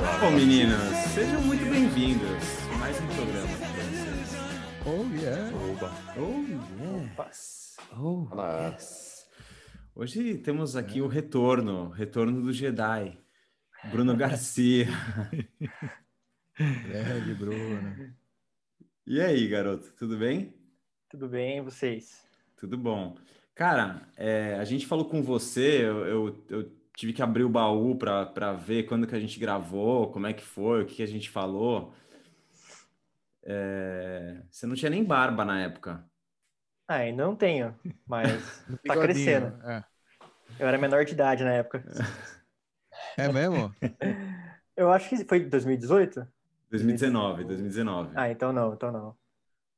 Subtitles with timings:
[0.00, 2.42] Bom, meninas, sejam muito bem-vindas.
[2.78, 4.30] Mais um programa pra vocês.
[4.86, 5.54] Oh, yeah.
[5.54, 5.92] Oba.
[6.16, 7.76] Oh, yes.
[7.98, 8.70] Oh, Olá.
[8.70, 9.26] yes.
[9.94, 13.18] Hoje temos aqui o retorno, retorno do Jedi.
[13.90, 14.86] Bruno Garcia.
[16.56, 18.14] Grande, Bruno.
[19.06, 20.54] E aí, garoto, tudo bem?
[21.10, 22.24] Tudo bem, vocês?
[22.56, 23.18] Tudo bom.
[23.54, 27.96] Cara, é, a gente falou com você, eu, eu, eu tive que abrir o baú
[27.96, 31.06] para ver quando que a gente gravou, como é que foi, o que que a
[31.06, 31.94] gente falou.
[33.42, 36.04] É, você não tinha nem barba na época.
[36.86, 37.74] Ah, ainda não tenho,
[38.06, 39.46] mas tá crescendo.
[39.64, 39.84] É.
[40.58, 41.82] Eu era menor de idade na época.
[43.16, 43.74] É mesmo?
[44.76, 46.26] Eu acho que foi 2018?
[46.70, 48.12] 2019, 2019.
[48.14, 49.16] Ah, então não, então não.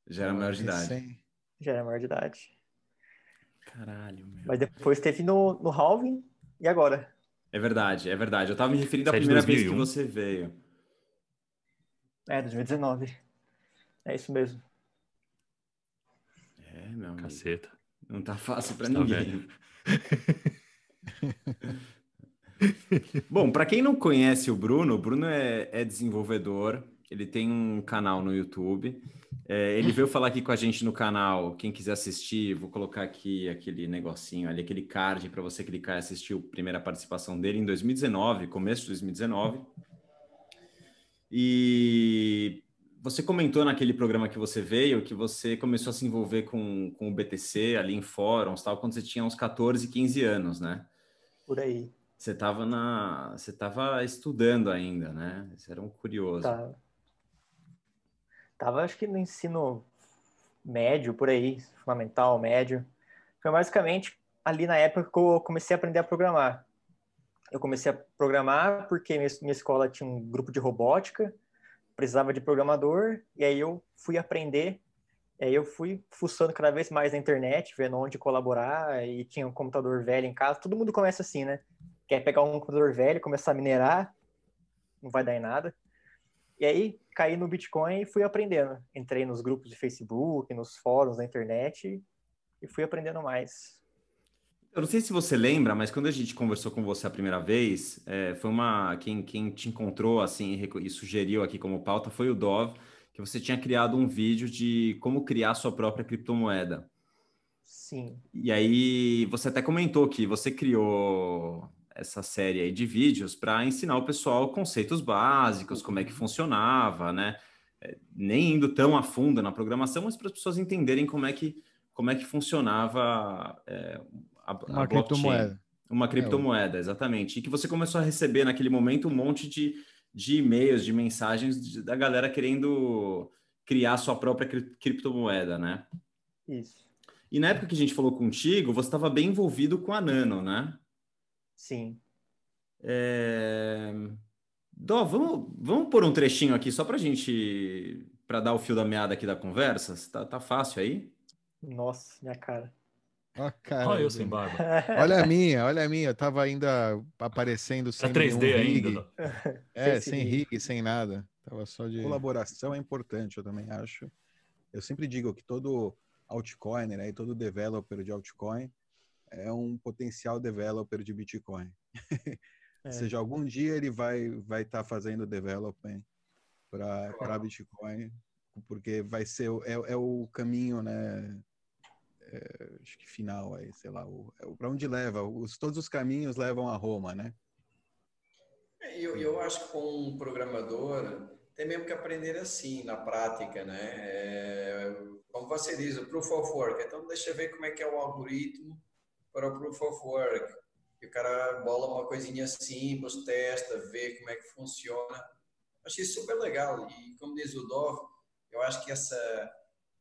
[0.09, 1.19] Já era maior de idade.
[1.61, 2.59] Já era maior de idade.
[3.67, 4.45] Caralho, meu.
[4.45, 6.23] Mas depois teve no, no Halving
[6.63, 7.13] e agora?
[7.53, 8.51] É verdade, é verdade.
[8.51, 9.75] Eu tava me referindo à é primeira vez que 2001?
[9.75, 10.55] você veio.
[12.29, 13.13] É, 2019.
[14.05, 14.63] É isso mesmo.
[16.59, 17.23] É, meu amigo.
[17.23, 17.71] Caceta.
[18.09, 19.47] Não tá fácil pra Tá ninguém.
[23.29, 27.83] Bom, para quem não conhece o Bruno, o Bruno é, é desenvolvedor, ele tem um
[27.83, 28.99] canal no YouTube.
[29.47, 31.55] É, ele veio falar aqui com a gente no canal.
[31.57, 35.99] Quem quiser assistir, vou colocar aqui aquele negocinho ali, aquele card para você clicar e
[35.99, 39.61] assistir a primeira participação dele em 2019, começo de 2019.
[41.31, 42.63] E
[43.03, 47.11] você comentou naquele programa que você veio que você começou a se envolver com, com
[47.11, 50.87] o BTC ali em fóruns, tal, quando você tinha uns 14, 15 anos, né?
[51.47, 51.93] Por aí.
[52.17, 55.47] Você estava na, você estava estudando ainda, né?
[55.55, 56.45] Você era um curioso.
[56.45, 56.81] Tava.
[58.63, 59.85] Tava, acho que no ensino
[60.65, 62.87] médio, por aí, fundamental, médio.
[63.43, 66.65] Foi basicamente ali na época que eu comecei a aprender a programar.
[67.51, 71.35] Eu comecei a programar porque minha, escola tinha um grupo de robótica,
[71.97, 74.81] precisava de programador, e aí eu fui aprender.
[75.41, 79.45] E aí eu fui fuçando cada vez mais na internet, vendo onde colaborar, e tinha
[79.45, 80.61] um computador velho em casa.
[80.61, 81.59] Todo mundo começa assim, né?
[82.07, 84.15] Quer pegar um computador velho, começar a minerar,
[85.03, 85.75] não vai dar em nada.
[86.63, 88.79] E aí caí no Bitcoin e fui aprendendo.
[88.95, 92.01] Entrei nos grupos de Facebook, nos fóruns da internet
[92.63, 93.81] e fui aprendendo mais.
[94.73, 97.41] Eu não sei se você lembra, mas quando a gente conversou com você a primeira
[97.41, 102.11] vez, é, foi uma quem, quem te encontrou assim e e sugeriu aqui como pauta
[102.11, 102.75] foi o Dov,
[103.13, 106.89] que você tinha criado um vídeo de como criar sua própria criptomoeda.
[107.65, 113.65] Sim, E aí você até comentou que você criou essa série aí de vídeos para
[113.65, 117.37] ensinar o pessoal conceitos básicos, como é que funcionava, né?
[117.81, 121.33] É, Nem indo tão a fundo na programação, mas para as pessoas entenderem como é
[121.33, 124.01] que como é que funcionava é,
[124.47, 124.89] a, a Uma blockchain.
[124.89, 125.61] criptomoeda.
[125.91, 127.39] Uma criptomoeda, exatamente.
[127.39, 129.75] E que você começou a receber naquele momento um monte de,
[130.15, 133.31] de e-mails, de mensagens de- da galera querendo
[133.67, 135.85] criar sua própria cri- criptomoeda, né?
[136.49, 136.87] isso.
[137.31, 140.41] E na época que a gente falou contigo, você estava bem envolvido com a Nano,
[140.43, 140.73] né?
[141.63, 141.97] Sim.
[142.83, 143.93] É...
[144.73, 148.85] Dó, vamos, vamos pôr um trechinho aqui só para gente, para dar o fio da
[148.85, 149.95] meada aqui da conversa?
[150.11, 151.13] Tá, tá fácil aí?
[151.63, 152.75] Nossa, minha cara.
[153.63, 154.59] Cara, Olha eu sem barba.
[155.01, 156.09] Olha a minha, olha a minha.
[156.11, 158.89] Eu tava ainda aparecendo Tá sem 3D nenhum ainda.
[158.89, 159.07] rig.
[159.73, 160.61] É, Sem sem rig.
[160.61, 161.25] sem nada.
[161.45, 162.03] Tava só de.
[162.03, 164.11] Colaboração é importante, eu também acho.
[164.73, 165.97] Eu sempre digo que todo
[166.29, 168.69] altcoin, né, e todo developer de altcoin
[169.33, 171.71] é um potencial developer de Bitcoin.
[172.85, 172.89] É.
[172.89, 176.03] Ou seja, algum dia ele vai vai estar fazendo development
[176.69, 178.13] para para Bitcoin,
[178.67, 181.41] porque vai ser o- é, é o caminho, né?
[182.23, 185.23] é, acho que final aí, sei lá, o, é para onde leva?
[185.23, 187.33] Os, todos os caminhos levam a Roma, né?
[188.81, 193.65] É, Eu, eu acho que com um programador tem mesmo que aprender assim, na prática,
[193.65, 193.79] né?
[193.95, 194.97] É,
[195.31, 196.83] como você diz, o Proof of Work.
[196.83, 198.81] Então, deixa eu ver como é que é o algoritmo
[199.33, 200.55] para o Proof of Work.
[201.01, 205.25] E o cara bola uma coisinha simples, testa, vê como é que funciona.
[205.85, 206.89] Acho isso super legal.
[206.89, 208.07] E, como diz o Dov,
[208.53, 209.53] eu acho que essa,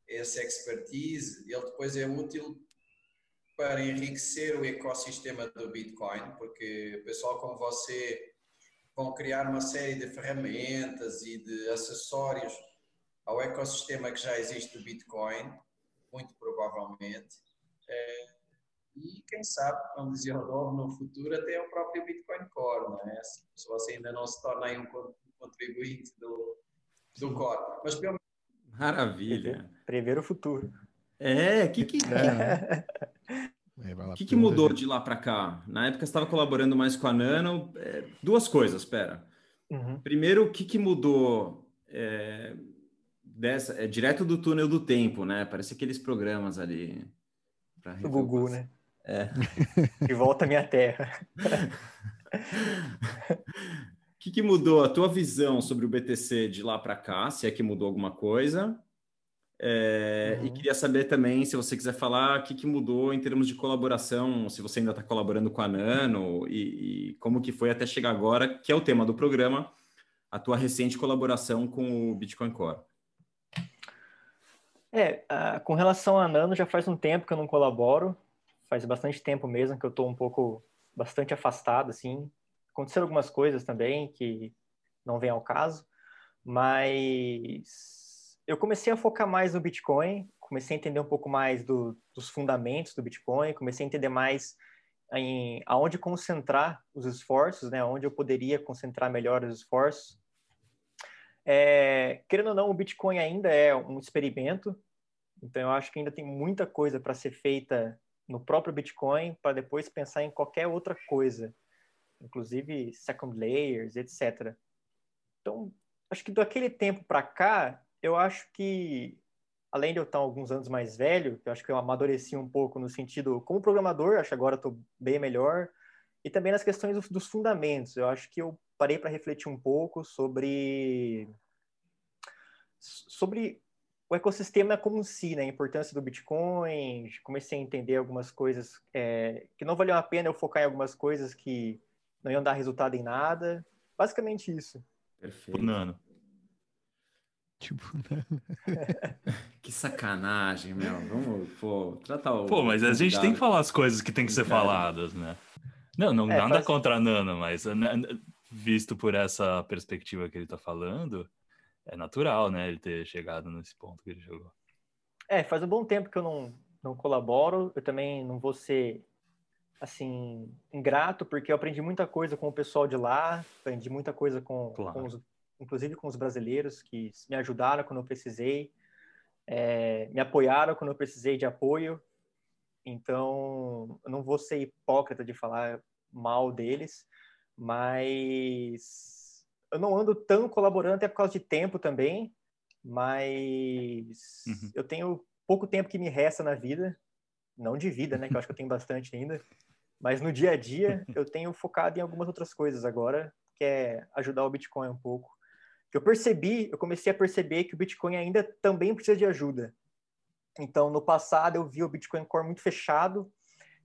[0.08, 2.62] essa expertise, ele depois é útil
[3.56, 8.34] para enriquecer o ecossistema do Bitcoin, porque o pessoal como você
[8.94, 12.52] vão criar uma série de ferramentas e de acessórios
[13.24, 15.52] ao ecossistema que já existe do Bitcoin,
[16.12, 17.36] muito provavelmente.
[17.88, 18.31] É,
[18.96, 23.00] e quem sabe, como dizia o Dov, no futuro até o próprio Bitcoin Core, não
[23.00, 23.20] é?
[23.54, 26.56] Se você ainda não se torna aí um con- contribuinte do,
[27.18, 27.80] do Core.
[27.84, 28.16] Mas pelo
[28.78, 29.70] Maravilha.
[29.86, 30.72] Prever o futuro.
[31.18, 32.84] É, o que que, É,
[33.94, 35.62] lá, que, que mudou de- lá para cá?
[35.68, 37.72] Na época você estava colaborando mais com a Nano.
[37.76, 39.26] É, duas coisas, espera.
[39.70, 40.00] Uhum.
[40.00, 42.56] Primeiro, o que, que mudou é,
[43.22, 45.44] dessa, é, direto do túnel do tempo, né?
[45.44, 47.06] Parece aqueles programas ali.
[48.04, 48.68] O Gugu, né?
[49.04, 49.28] É.
[50.06, 51.26] De volta à minha terra.
[52.32, 53.38] O
[54.18, 57.30] que, que mudou a tua visão sobre o BTC de lá para cá?
[57.30, 58.78] Se é que mudou alguma coisa?
[59.64, 60.46] É, uhum.
[60.46, 63.54] E queria saber também, se você quiser falar, o que, que mudou em termos de
[63.54, 67.86] colaboração, se você ainda está colaborando com a Nano e, e, como que foi até
[67.86, 69.70] chegar agora, que é o tema do programa,
[70.28, 72.80] a tua recente colaboração com o Bitcoin Core.
[74.90, 75.22] É,
[75.64, 78.16] com relação à Nano, já faz um tempo que eu não colaboro,
[78.72, 80.64] faz bastante tempo mesmo que eu estou um pouco,
[80.96, 82.32] bastante afastado, assim.
[82.72, 84.50] Aconteceram algumas coisas também que
[85.04, 85.86] não vem ao caso,
[86.42, 91.98] mas eu comecei a focar mais no Bitcoin, comecei a entender um pouco mais do,
[92.14, 94.56] dos fundamentos do Bitcoin, comecei a entender mais
[95.12, 97.84] em aonde concentrar os esforços, né?
[97.84, 100.18] Onde eu poderia concentrar melhor os esforços.
[101.44, 104.74] É, querendo ou não, o Bitcoin ainda é um experimento,
[105.42, 109.54] então eu acho que ainda tem muita coisa para ser feita no próprio Bitcoin para
[109.54, 111.54] depois pensar em qualquer outra coisa,
[112.20, 114.56] inclusive second layers, etc.
[115.40, 115.72] Então,
[116.10, 119.18] acho que daquele tempo para cá, eu acho que,
[119.70, 122.78] além de eu estar alguns anos mais velho, eu acho que eu amadureci um pouco
[122.78, 125.68] no sentido, como programador, acho que agora estou bem melhor,
[126.24, 127.96] e também nas questões dos, dos fundamentos.
[127.96, 131.28] Eu acho que eu parei para refletir um pouco sobre
[132.82, 133.61] sobre
[134.12, 135.40] o ecossistema como si, né?
[135.40, 140.28] A importância do Bitcoin, comecei a entender algumas coisas é, que não valeu a pena
[140.28, 141.80] eu focar em algumas coisas que
[142.22, 143.64] não iam dar resultado em nada.
[143.96, 144.84] Basicamente isso.
[145.18, 145.62] Perfeito.
[145.62, 145.98] Nano.
[147.58, 149.16] Tipo, né?
[149.62, 150.92] que sacanagem, meu.
[151.08, 152.44] Vamos, pô, tratar o.
[152.44, 155.38] Pô, mas a gente tem que falar as coisas que tem que ser faladas, né?
[155.96, 156.66] Não, não é, nada faz...
[156.66, 158.02] contra a Nana, mas né,
[158.50, 161.26] visto por essa perspectiva que ele tá falando,
[161.86, 164.52] é natural, né, ele ter chegado nesse ponto que ele chegou.
[165.28, 169.04] É, faz um bom tempo que eu não, não colaboro, eu também não vou ser,
[169.80, 174.40] assim, ingrato, porque eu aprendi muita coisa com o pessoal de lá, aprendi muita coisa
[174.40, 175.00] com, claro.
[175.00, 175.20] com os
[175.62, 178.72] inclusive com os brasileiros que me ajudaram quando eu precisei,
[179.46, 182.02] é, me apoiaram quando eu precisei de apoio.
[182.84, 185.80] Então, eu não vou ser hipócrita de falar
[186.12, 187.06] mal deles,
[187.56, 189.21] mas
[189.72, 192.34] eu não ando tão colaborando até por causa de tempo também,
[192.84, 194.70] mas uhum.
[194.74, 196.98] eu tenho pouco tempo que me resta na vida,
[197.56, 199.42] não de vida, né, que eu acho que eu tenho bastante ainda,
[200.00, 204.06] mas no dia a dia eu tenho focado em algumas outras coisas agora, que é
[204.14, 205.30] ajudar o Bitcoin um pouco
[205.92, 209.74] que eu percebi, eu comecei a perceber que o Bitcoin ainda também precisa de ajuda.
[210.58, 213.30] Então, no passado, eu vi o Bitcoin Core muito fechado,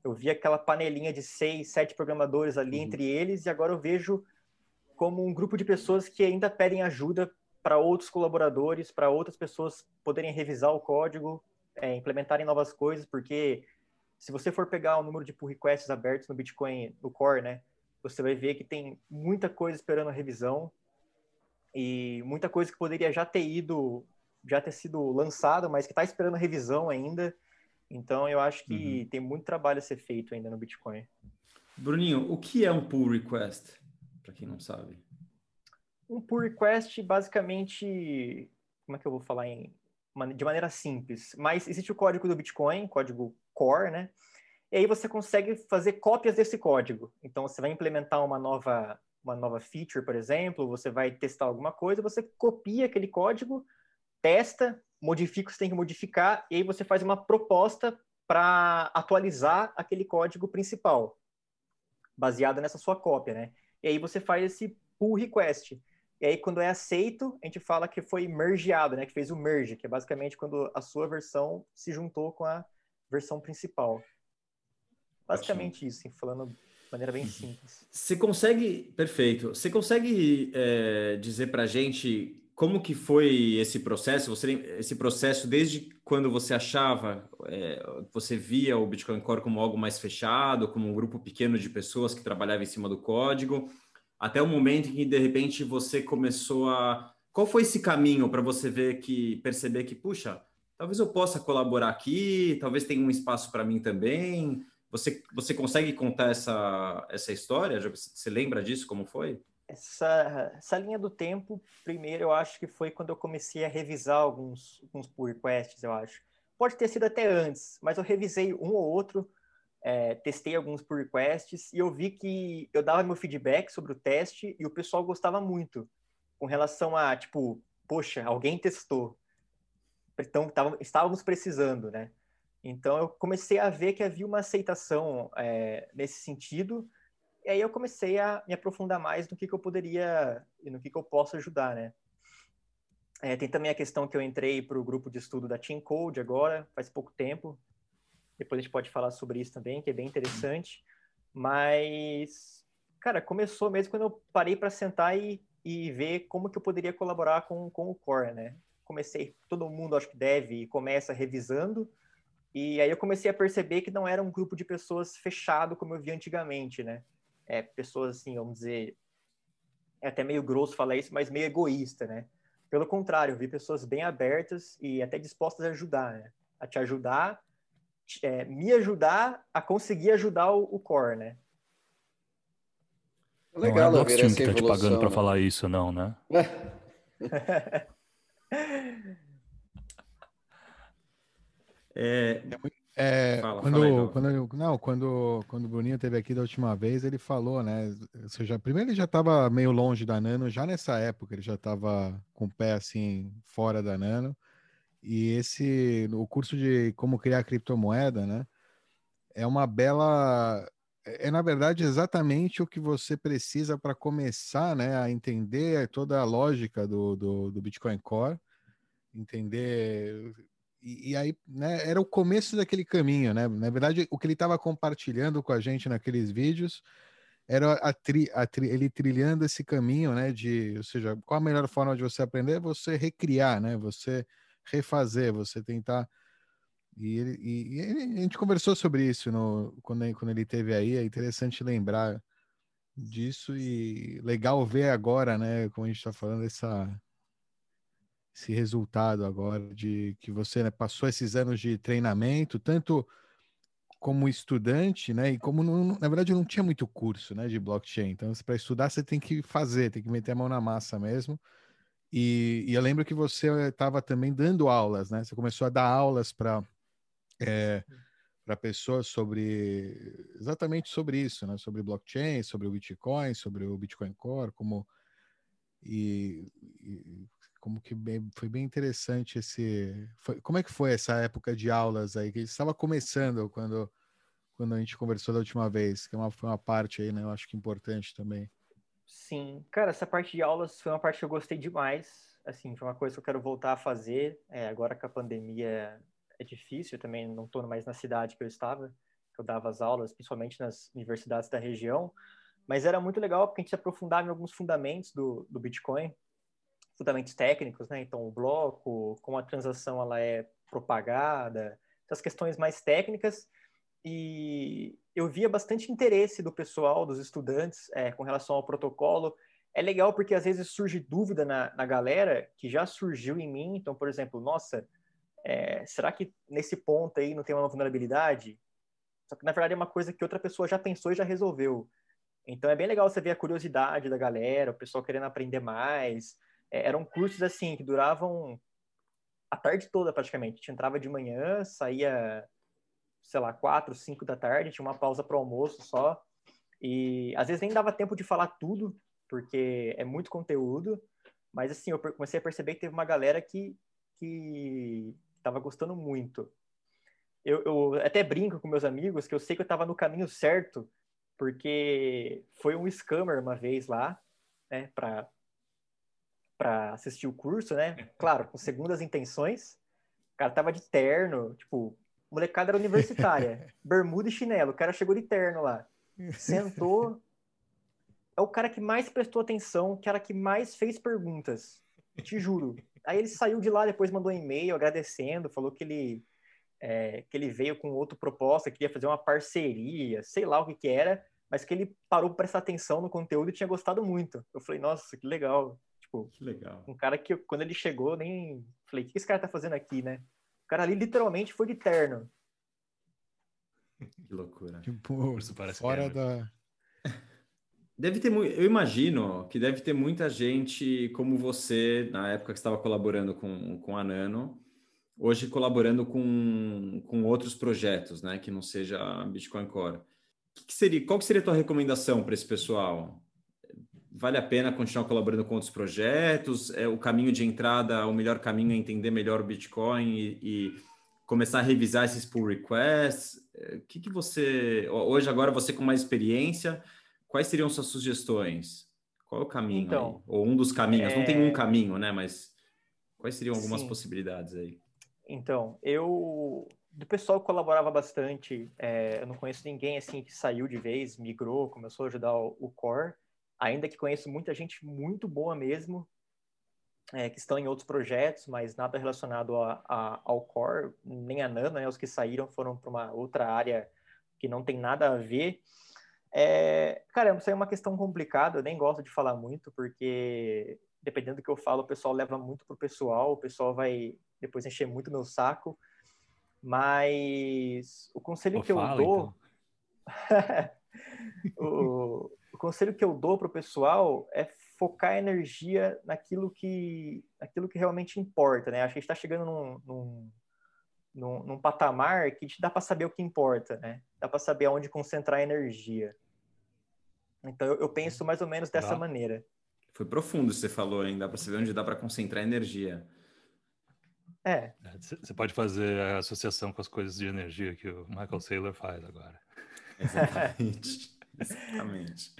[0.01, 2.83] eu vi aquela panelinha de seis, sete programadores ali uhum.
[2.83, 4.23] entre eles, e agora eu vejo
[4.97, 7.31] como um grupo de pessoas que ainda pedem ajuda
[7.63, 11.41] para outros colaboradores, para outras pessoas poderem revisar o código,
[11.75, 13.63] é, implementarem novas coisas, porque
[14.17, 17.61] se você for pegar o número de pull requests abertos no Bitcoin, no Core, né,
[18.03, 20.71] você vai ver que tem muita coisa esperando a revisão,
[21.79, 24.03] e muita coisa que poderia já ter ido,
[24.49, 27.35] já ter sido lançada, mas que está esperando revisão ainda.
[27.87, 29.09] Então, eu acho que uhum.
[29.09, 31.05] tem muito trabalho a ser feito ainda no Bitcoin.
[31.77, 33.79] Bruninho, o que é um pull request?
[34.27, 35.01] Para quem não sabe.
[36.09, 38.51] Um pull request, basicamente,
[38.85, 39.73] como é que eu vou falar em,
[40.35, 41.33] de maneira simples?
[41.37, 44.09] Mas existe o código do Bitcoin, código core, né?
[44.69, 47.09] E aí você consegue fazer cópias desse código.
[47.23, 51.71] Então, você vai implementar uma nova uma nova feature, por exemplo, você vai testar alguma
[51.71, 53.65] coisa, você copia aquele código,
[54.21, 58.89] testa, modifica o que você tem que modificar, e aí você faz uma proposta para
[58.93, 61.19] atualizar aquele código principal,
[62.15, 63.53] baseado nessa sua cópia, né?
[63.83, 65.79] E aí você faz esse pull request.
[66.19, 69.05] E aí, quando é aceito, a gente fala que foi mergeado, né?
[69.05, 72.65] Que fez o merge, que é basicamente quando a sua versão se juntou com a
[73.09, 74.03] versão principal.
[75.27, 77.87] Basicamente isso, falando de maneira bem simples.
[77.91, 79.49] Você consegue, perfeito.
[79.49, 84.35] Você consegue é, dizer para a gente como que foi esse processo?
[84.35, 89.77] Você esse processo desde quando você achava, é, você via o Bitcoin Core como algo
[89.77, 93.69] mais fechado, como um grupo pequeno de pessoas que trabalhava em cima do código,
[94.19, 98.41] até o momento em que de repente você começou a qual foi esse caminho para
[98.41, 100.41] você ver que perceber que puxa,
[100.79, 104.65] talvez eu possa colaborar aqui, talvez tenha um espaço para mim também.
[104.89, 107.79] Você, você consegue contar essa, essa história?
[107.79, 109.39] Você lembra disso, como foi?
[109.67, 114.17] Essa, essa linha do tempo, primeiro, eu acho que foi quando eu comecei a revisar
[114.17, 116.21] alguns, alguns pull requests, eu acho.
[116.57, 119.29] Pode ter sido até antes, mas eu revisei um ou outro
[119.81, 123.95] é, testei alguns por requests e eu vi que eu dava meu feedback sobre o
[123.95, 125.87] teste e o pessoal gostava muito
[126.39, 129.17] com relação a, tipo, poxa, alguém testou.
[130.19, 132.11] Então, tava, estávamos precisando, né?
[132.63, 136.89] Então, eu comecei a ver que havia uma aceitação é, nesse sentido
[137.47, 140.81] e aí eu comecei a me aprofundar mais no que, que eu poderia e no
[140.81, 141.93] que, que eu posso ajudar, né?
[143.21, 145.79] É, tem também a questão que eu entrei para o grupo de estudo da Team
[145.79, 147.57] Code agora, faz pouco tempo.
[148.37, 150.83] Depois a gente pode falar sobre isso também, que é bem interessante.
[151.33, 152.65] Mas,
[152.99, 156.91] cara, começou mesmo quando eu parei para sentar e, e ver como que eu poderia
[156.91, 158.57] colaborar com, com o Core, né?
[158.83, 161.89] Comecei, todo mundo acho que deve começa revisando.
[162.53, 165.95] E aí eu comecei a perceber que não era um grupo de pessoas fechado como
[165.95, 167.03] eu via antigamente, né?
[167.47, 168.97] É, pessoas assim, vamos dizer,
[170.01, 172.25] é até meio grosso falar isso, mas meio egoísta, né?
[172.69, 176.31] Pelo contrário, eu vi pessoas bem abertas e até dispostas a ajudar, né?
[176.59, 177.41] A te ajudar,
[178.21, 181.37] é, me ajudar a conseguir ajudar o, o core, né?
[183.55, 186.15] Legal, não é o Blockstream que tá te pagando para falar isso, não, né?
[191.95, 192.57] é, é,
[193.41, 197.19] fala, quando, fala quando, não, quando, quando o Bruninho teve aqui da última vez, ele
[197.19, 197.95] falou, né?
[198.41, 202.19] Já, primeiro ele já estava meio longe da Nano, já nessa época ele já estava
[202.33, 204.35] com o pé assim fora da Nano.
[205.03, 208.47] E esse, o curso de como criar criptomoeda, né?
[209.35, 210.67] É uma bela,
[211.05, 216.23] é na verdade exatamente o que você precisa para começar, né, a entender toda a
[216.23, 218.39] lógica do, do, do Bitcoin Core,
[219.13, 220.33] entender
[220.81, 223.47] e, e, aí, né, era o começo daquele caminho, né?
[223.47, 226.81] Na verdade, o que ele estava compartilhando com a gente naqueles vídeos
[227.47, 230.31] era a tri, a tri, ele trilhando esse caminho, né?
[230.31, 232.59] De, ou seja, qual a melhor forma de você aprender?
[232.59, 233.77] Você recriar, né?
[233.77, 234.25] Você
[234.65, 236.07] refazer, você tentar.
[236.97, 237.81] E, ele, e, e
[238.19, 240.95] a gente conversou sobre isso no, quando, ele, quando ele teve aí.
[240.97, 242.21] É interessante lembrar
[242.95, 245.69] disso e legal ver agora, né?
[245.69, 246.89] Como a gente está falando, essa
[248.37, 253.05] esse resultado agora de que você né, passou esses anos de treinamento, tanto
[253.99, 255.31] como estudante, né?
[255.31, 258.11] E como não, na verdade não tinha muito curso, né, de blockchain.
[258.11, 261.39] Então, para estudar você tem que fazer, tem que meter a mão na massa mesmo.
[262.13, 265.23] E, e eu lembro que você estava também dando aulas, né?
[265.23, 266.63] Você começou a dar aulas para
[267.41, 267.83] é,
[268.45, 271.57] para pessoas sobre exatamente sobre isso, né?
[271.57, 274.87] Sobre blockchain, sobre o Bitcoin, sobre o Bitcoin Core, como
[275.83, 276.51] e,
[276.81, 277.27] e
[277.67, 279.93] como que bem, foi bem interessante esse.
[280.19, 282.31] Foi, como é que foi essa época de aulas aí?
[282.31, 283.91] Que estava começando quando,
[284.55, 287.23] quando a gente conversou da última vez, que é uma, foi uma parte aí, né?
[287.23, 288.49] Eu acho que importante também.
[289.05, 292.39] Sim, cara, essa parte de aulas foi uma parte que eu gostei demais.
[292.45, 294.39] Assim, foi uma coisa que eu quero voltar a fazer.
[294.47, 295.99] É, agora que a pandemia
[296.39, 298.87] é difícil, também não estou mais na cidade que eu estava,
[299.35, 302.13] que eu dava as aulas, principalmente nas universidades da região.
[302.65, 306.13] Mas era muito legal porque a gente se aprofundava em alguns fundamentos do, do Bitcoin,
[306.97, 308.01] fundamentos técnicos, né?
[308.01, 313.47] Então, o bloco, como a transação ela é propagada, essas questões mais técnicas.
[314.03, 319.35] E eu via bastante interesse do pessoal, dos estudantes, é, com relação ao protocolo.
[319.73, 323.75] É legal porque às vezes surge dúvida na, na galera que já surgiu em mim.
[323.75, 324.87] Então, por exemplo, nossa,
[325.45, 328.59] é, será que nesse ponto aí não tem uma vulnerabilidade?
[329.27, 331.89] Só que na verdade é uma coisa que outra pessoa já pensou e já resolveu.
[332.47, 336.37] Então é bem legal você ver a curiosidade da galera, o pessoal querendo aprender mais,
[336.71, 338.59] é, eram cursos assim que duravam
[339.49, 340.55] a tarde toda praticamente.
[340.55, 342.47] A gente entrava de manhã, saía,
[343.21, 346.21] sei lá, quatro, cinco da tarde, tinha uma pausa para almoço só.
[346.81, 348.95] E às vezes nem dava tempo de falar tudo,
[349.27, 351.01] porque é muito conteúdo.
[351.53, 353.75] Mas assim, eu comecei a perceber que teve uma galera que
[354.19, 356.51] que estava gostando muito.
[357.45, 360.27] Eu, eu, até brinco com meus amigos que eu sei que eu estava no caminho
[360.27, 360.89] certo,
[361.37, 364.19] porque foi um scammer uma vez lá,
[364.69, 365.29] né, para
[366.57, 367.95] para assistir o curso, né?
[368.17, 369.77] Claro, com segundas intenções.
[370.33, 371.97] O cara tava de terno, tipo,
[372.29, 374.71] molecada era universitária, bermuda e chinelo.
[374.71, 375.87] O cara chegou de terno lá,
[376.33, 377.21] sentou.
[378.35, 381.81] É o cara que mais prestou atenção, o cara que mais fez perguntas.
[382.21, 382.75] Te juro.
[383.05, 386.25] Aí ele saiu de lá, depois mandou um e-mail agradecendo, falou que ele
[386.79, 390.75] é, que ele veio com outra proposta, queria fazer uma parceria, sei lá o que
[390.75, 394.45] que era, mas que ele parou para prestar atenção no conteúdo e tinha gostado muito.
[394.53, 395.79] Eu falei, nossa, que legal.
[396.07, 396.85] Tipo, que legal.
[396.87, 398.65] Um cara que, quando ele chegou, nem.
[398.85, 400.21] Falei, o que esse cara tá fazendo aqui, né?
[400.63, 402.29] O cara ali literalmente foi de terno.
[403.99, 404.79] Que loucura.
[404.81, 406.49] Tipo, Isso parece fora da.
[407.99, 412.77] Deve ter eu imagino que deve ter muita gente como você na época que estava
[412.77, 414.63] colaborando com, com a Nano,
[415.17, 419.99] hoje colaborando com, com outros projetos, né, que não seja Bitcoin Core.
[420.53, 423.19] Que que seria, qual que seria a tua recomendação para esse pessoal?
[424.19, 426.71] Vale a pena continuar colaborando com outros projetos?
[426.71, 430.75] É o caminho de entrada, o melhor caminho é entender melhor o Bitcoin e, e
[431.27, 433.39] começar a revisar esses pull requests?
[433.55, 436.83] É, o que, que você hoje agora você com mais experiência,
[437.27, 438.87] quais seriam suas sugestões?
[439.27, 439.85] Qual é o caminho?
[439.85, 441.13] Então, ou um dos caminhos?
[441.13, 441.15] É...
[441.15, 442.11] Não tem um é caminho, né?
[442.11, 442.51] Mas
[443.19, 443.87] quais seriam algumas Sim.
[443.87, 444.79] possibilidades aí?
[445.29, 450.67] Então, eu do pessoal que colaborava bastante, é, eu não conheço ninguém assim que saiu
[450.67, 453.13] de vez, migrou, começou a ajudar o, o core.
[453.59, 456.07] Ainda que conheço muita gente muito boa mesmo,
[457.13, 461.47] é, que estão em outros projetos, mas nada relacionado a, a, ao core, nem a
[461.47, 461.87] Nano, né?
[461.87, 463.89] Os que saíram foram para uma outra área
[464.39, 465.61] que não tem nada a ver.
[466.33, 471.37] É, cara, isso é uma questão complicada, eu nem gosto de falar muito, porque dependendo
[471.37, 474.85] do que eu falo, o pessoal leva muito pro pessoal, o pessoal vai depois encher
[474.85, 475.79] muito meu saco.
[476.61, 479.33] Mas o conselho que eu fala, dou.
[481.45, 481.65] Então.
[481.65, 487.67] o, o, conselho que eu dou pro pessoal é focar a energia naquilo que, naquilo
[487.67, 488.81] que realmente importa, né?
[488.81, 490.31] Acho que a gente está chegando num, num,
[491.13, 494.01] num, num, patamar que dá para saber o que importa, né?
[494.19, 496.15] Dá para saber aonde concentrar a energia.
[497.45, 499.45] Então, eu, eu penso mais ou menos dessa maneira.
[499.93, 501.17] Foi profundo você falou, hein?
[501.17, 503.07] Dá para saber onde dá para concentrar energia.
[504.43, 504.73] É.
[504.99, 509.03] Você pode fazer a associação com as coisas de energia que o Michael Saylor faz
[509.03, 509.39] agora.
[509.99, 511.11] Exatamente.
[511.41, 512.33] Exatamente.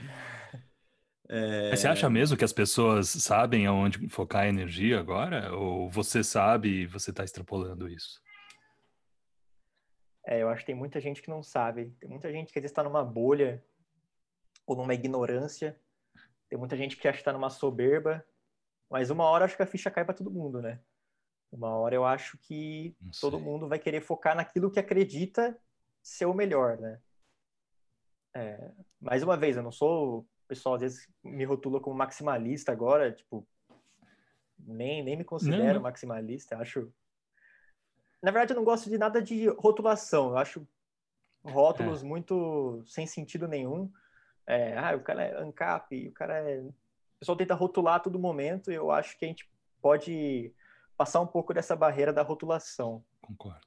[1.30, 1.70] É...
[1.72, 5.54] Mas você acha mesmo que as pessoas sabem aonde focar a energia agora?
[5.54, 8.22] Ou você sabe e você está extrapolando isso?
[10.26, 11.96] É, eu acho que tem muita gente que não sabe.
[12.00, 13.64] Tem muita gente que às vezes está numa bolha
[14.66, 15.80] ou numa ignorância.
[16.50, 18.26] Tem muita gente que acha que está numa soberba.
[18.90, 20.80] Mas uma hora acho que a ficha cai para todo mundo, né?
[21.52, 25.58] Uma hora eu acho que todo mundo vai querer focar naquilo que acredita
[26.02, 27.00] ser o melhor, né?
[28.34, 30.20] É, mais uma vez, eu não sou.
[30.20, 33.48] O pessoal às vezes me rotula como maximalista agora, tipo.
[34.60, 35.82] Nem, nem me considero não.
[35.82, 36.92] maximalista, acho.
[38.22, 40.68] Na verdade, eu não gosto de nada de rotulação, eu acho
[41.44, 42.06] rótulos é.
[42.06, 43.92] muito sem sentido nenhum.
[44.46, 46.60] É, ah, o cara é ANCAP, o cara é.
[46.62, 46.74] O
[47.20, 49.50] pessoal tenta rotular a todo momento e eu acho que a gente
[49.82, 50.54] pode
[50.96, 53.04] passar um pouco dessa barreira da rotulação.
[53.22, 53.67] Concordo.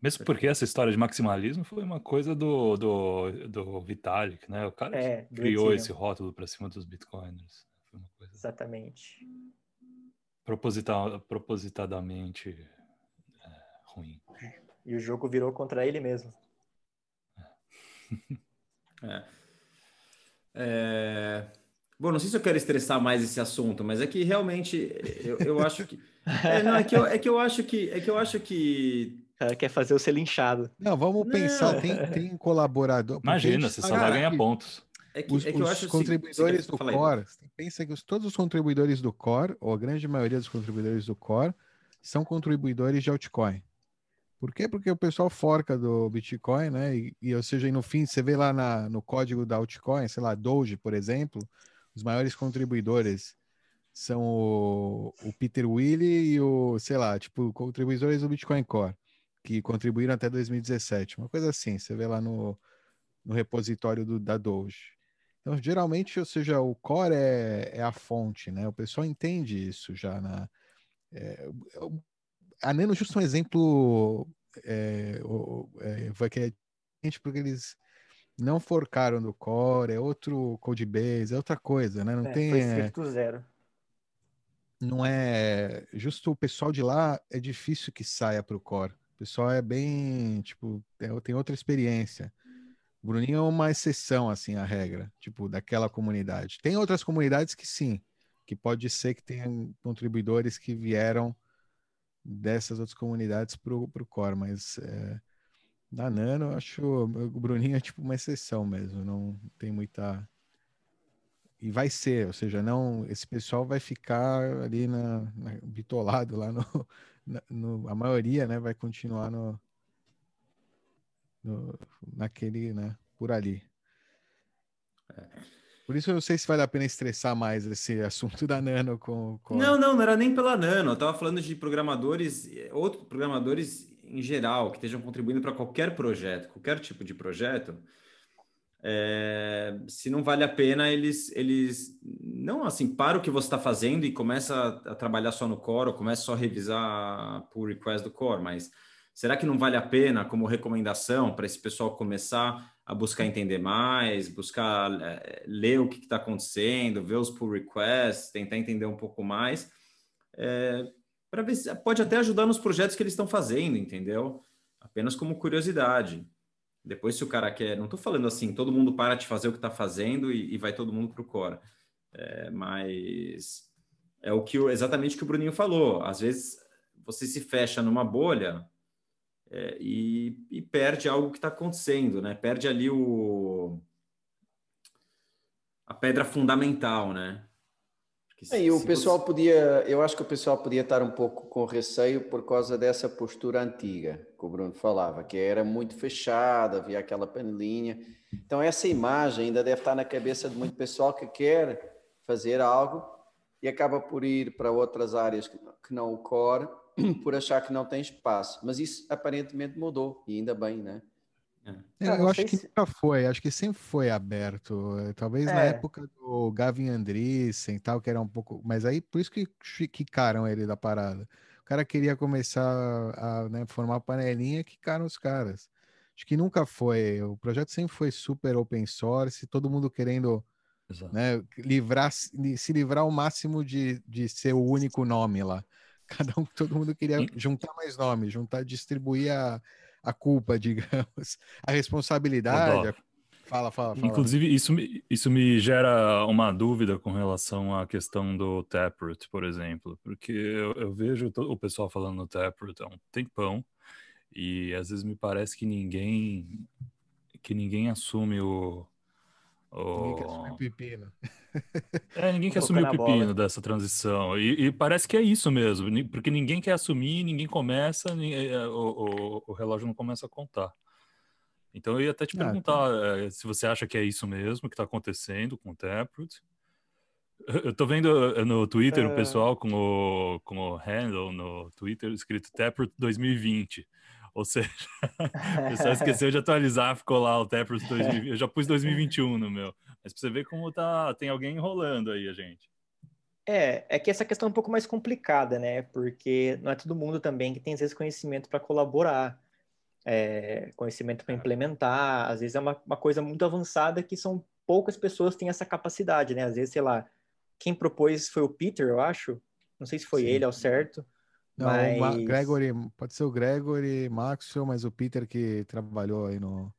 [0.00, 4.64] Mesmo porque essa história de maximalismo foi uma coisa do, do, do Vitalik, né?
[4.66, 7.66] O cara é, criou esse rótulo para cima dos bitcoiners.
[7.90, 9.26] Foi uma coisa Exatamente.
[10.44, 12.50] Proposital, propositadamente
[13.44, 13.50] é,
[13.86, 14.20] ruim.
[14.86, 16.32] E o jogo virou contra ele mesmo.
[19.00, 19.22] É.
[20.54, 21.52] é...
[22.00, 24.92] Bom, não sei se eu quero estressar mais esse assunto, mas é que realmente
[25.24, 26.00] eu, eu acho que.
[26.44, 27.88] É, não, é que eu, é que eu acho que.
[27.90, 29.18] É que eu acho que.
[29.38, 30.68] O cara quer fazer você linchado.
[30.76, 31.30] Não, vamos não.
[31.30, 33.20] pensar, tem, tem colaborador.
[33.22, 34.82] Imagina, você só vai ganhar pontos.
[35.14, 37.24] É que, os, é que os contribuidores assim, do Core,
[37.56, 41.14] pensa que os, todos os contribuidores do Core, ou a grande maioria dos contribuidores do
[41.14, 41.54] Core,
[42.02, 43.62] são contribuidores de altcoin.
[44.40, 44.68] Por quê?
[44.68, 46.96] Porque o pessoal forca do Bitcoin, né?
[46.96, 50.22] E, e ou seja, no fim, você vê lá na, no código da altcoin, sei
[50.22, 51.40] lá, Doge, por exemplo,
[51.94, 53.36] os maiores contribuidores
[53.92, 58.94] são o, o Peter Willy e o, sei lá, tipo, contribuidores do Bitcoin Core,
[59.42, 62.58] que contribuíram até 2017, uma coisa assim, você vê lá no,
[63.24, 64.98] no repositório do, da Doge.
[65.40, 68.68] Então, geralmente, ou seja, o core é, é a fonte, né?
[68.68, 70.48] O pessoal entende isso já na.
[71.12, 71.48] É,
[72.62, 74.28] a Nano, justo um exemplo,
[74.64, 75.20] é,
[75.80, 76.52] é, vai que é
[77.22, 77.76] porque eles
[78.36, 82.14] não forcaram do core, é outro codebase, é outra coisa, né?
[82.14, 82.50] Não é, tem.
[82.50, 83.44] Foi é feito zero.
[84.80, 85.86] Não é.
[85.92, 88.94] Justo o pessoal de lá é difícil que saia para o core.
[89.18, 90.40] Pessoal é bem.
[90.42, 90.82] Tipo,
[91.22, 92.32] tem outra experiência.
[93.02, 96.58] O Bruninho é uma exceção, assim, à regra, tipo, daquela comunidade.
[96.62, 98.00] Tem outras comunidades que sim,
[98.46, 101.34] que pode ser que tenham contribuidores que vieram
[102.24, 105.20] dessas outras comunidades para o core, mas é,
[105.90, 110.28] da Nano, eu acho o Bruninho é tipo uma exceção mesmo, não tem muita.
[111.60, 116.52] E vai ser, ou seja, não esse pessoal vai ficar ali na, na bitolado lá
[116.52, 116.64] no,
[117.26, 119.58] na, no, a maioria, né, vai continuar no,
[121.42, 121.78] no
[122.16, 123.62] naquele, né, por ali.
[125.10, 125.24] É.
[125.84, 128.98] Por isso eu não sei se vale a pena estressar mais esse assunto da Nano
[128.98, 129.56] com, com...
[129.56, 130.90] Não, não, não era nem pela Nano.
[130.90, 136.48] Eu estava falando de programadores, outros programadores em geral, que estejam contribuindo para qualquer projeto,
[136.48, 137.74] qualquer tipo de projeto,
[138.82, 143.58] é, se não vale a pena eles, eles não assim, para o que você está
[143.58, 147.68] fazendo e começa a, a, trabalhar só no core, ou começa só a revisar por
[147.68, 148.70] request do core, mas
[149.12, 153.58] será que não vale a pena como recomendação para esse pessoal começar a buscar entender
[153.58, 158.96] mais, buscar é, ler o que está acontecendo, ver os pull requests, tentar entender um
[158.96, 159.70] pouco mais,
[160.36, 160.84] é,
[161.30, 164.42] para ver se pode até ajudar nos projetos que eles estão fazendo, entendeu?
[164.80, 166.26] Apenas como curiosidade.
[166.88, 169.52] Depois, se o cara quer, não estou falando assim, todo mundo para de fazer o
[169.52, 171.58] que está fazendo e, e, vai todo mundo para o core.
[172.14, 173.70] É, mas
[174.22, 176.02] é o que exatamente o que o Bruninho falou.
[176.02, 176.58] Às vezes
[177.04, 178.66] você se fecha numa bolha
[179.50, 182.34] é, e, e, perde algo que está acontecendo, né?
[182.34, 183.78] Perde ali o
[185.86, 187.47] a pedra fundamental, né?
[188.42, 189.24] Se, e o pessoal você...
[189.24, 193.08] podia, eu acho que o pessoal podia estar um pouco com receio por causa dessa
[193.08, 197.98] postura antiga que o Bruno falava, que era muito fechada, havia aquela panelinha.
[198.32, 203.04] Então essa imagem ainda deve estar na cabeça de muito pessoal que quer fazer algo
[203.60, 205.58] e acaba por ir para outras áreas que
[205.90, 206.68] não o core
[207.24, 208.60] por achar que não tem espaço.
[208.62, 211.02] Mas isso aparentemente mudou, e ainda bem, né?
[212.00, 212.66] É, eu acho que se...
[212.66, 214.96] nunca foi, acho que sempre foi aberto.
[215.16, 215.52] Talvez é.
[215.52, 218.60] na época do Gavin Andreessen tal, que era um pouco.
[218.64, 219.46] Mas aí por isso que
[219.88, 221.28] quicaram ele da parada.
[221.60, 222.62] O cara queria começar
[223.16, 225.68] a né, formar panelinha, quicaram os caras.
[226.16, 227.22] Acho que nunca foi.
[227.22, 230.44] O projeto sempre foi super open source, todo mundo querendo
[231.12, 235.62] né, livrar, se livrar ao máximo de, de ser o único nome lá.
[236.08, 239.60] Cada um, todo mundo queria juntar mais nomes, juntar, distribuir a,
[240.08, 242.88] a culpa, digamos, a responsabilidade.
[242.88, 242.94] A...
[243.46, 244.06] Fala, fala, fala.
[244.06, 244.74] Inclusive, isso,
[245.08, 250.72] isso me gera uma dúvida com relação à questão do Taproot, por exemplo, porque eu,
[250.72, 253.64] eu vejo o pessoal falando no Taproot há um tempão,
[254.34, 256.46] e às vezes me parece que ninguém
[257.40, 258.86] que ninguém assume o,
[259.72, 261.12] Ninguém quer assumir o pepino.
[262.14, 263.34] É, ninguém quer assumir o pepino bola.
[263.34, 264.38] dessa transição.
[264.38, 268.66] E, e, parece que é isso mesmo, porque ninguém quer assumir, ninguém começa, ninguém, é,
[268.66, 270.72] o, o, o, relógio não começa a contar.
[271.74, 274.74] Então eu ia até te perguntar ah, se você acha que é isso mesmo que
[274.74, 276.42] está acontecendo com o Taproot.
[277.46, 279.14] Eu tô vendo eh, no Twitter o é.
[279.14, 283.86] pessoal com o, com o handle no Twitter escrito Taproot 2020.
[284.38, 284.70] Ou seja,
[285.66, 288.28] o pessoal esqueceu de atualizar, ficou lá o Taproot 2020.
[288.28, 289.74] Eu já pus 2021 no meu.
[290.04, 292.70] Mas pra você ver como tá, tem alguém enrolando aí a gente.
[293.44, 295.82] É, é que essa questão é um pouco mais complicada, né?
[295.82, 299.42] Porque não é todo mundo também que tem às vezes conhecimento para colaborar,
[300.06, 302.30] é, conhecimento para implementar.
[302.30, 305.66] Às vezes é uma, uma coisa muito avançada que são poucas pessoas que têm essa
[305.66, 306.44] capacidade, né?
[306.44, 307.04] Às vezes, sei lá,
[307.58, 309.42] quem propôs foi o Peter, eu acho.
[309.80, 310.28] Não sei se foi Sim.
[310.28, 311.04] ele ao certo.
[311.58, 311.66] Não,
[311.98, 312.14] mas...
[312.14, 316.72] o Gregory, pode ser o Gregory, Maxwell, mas o Peter que trabalhou aí no,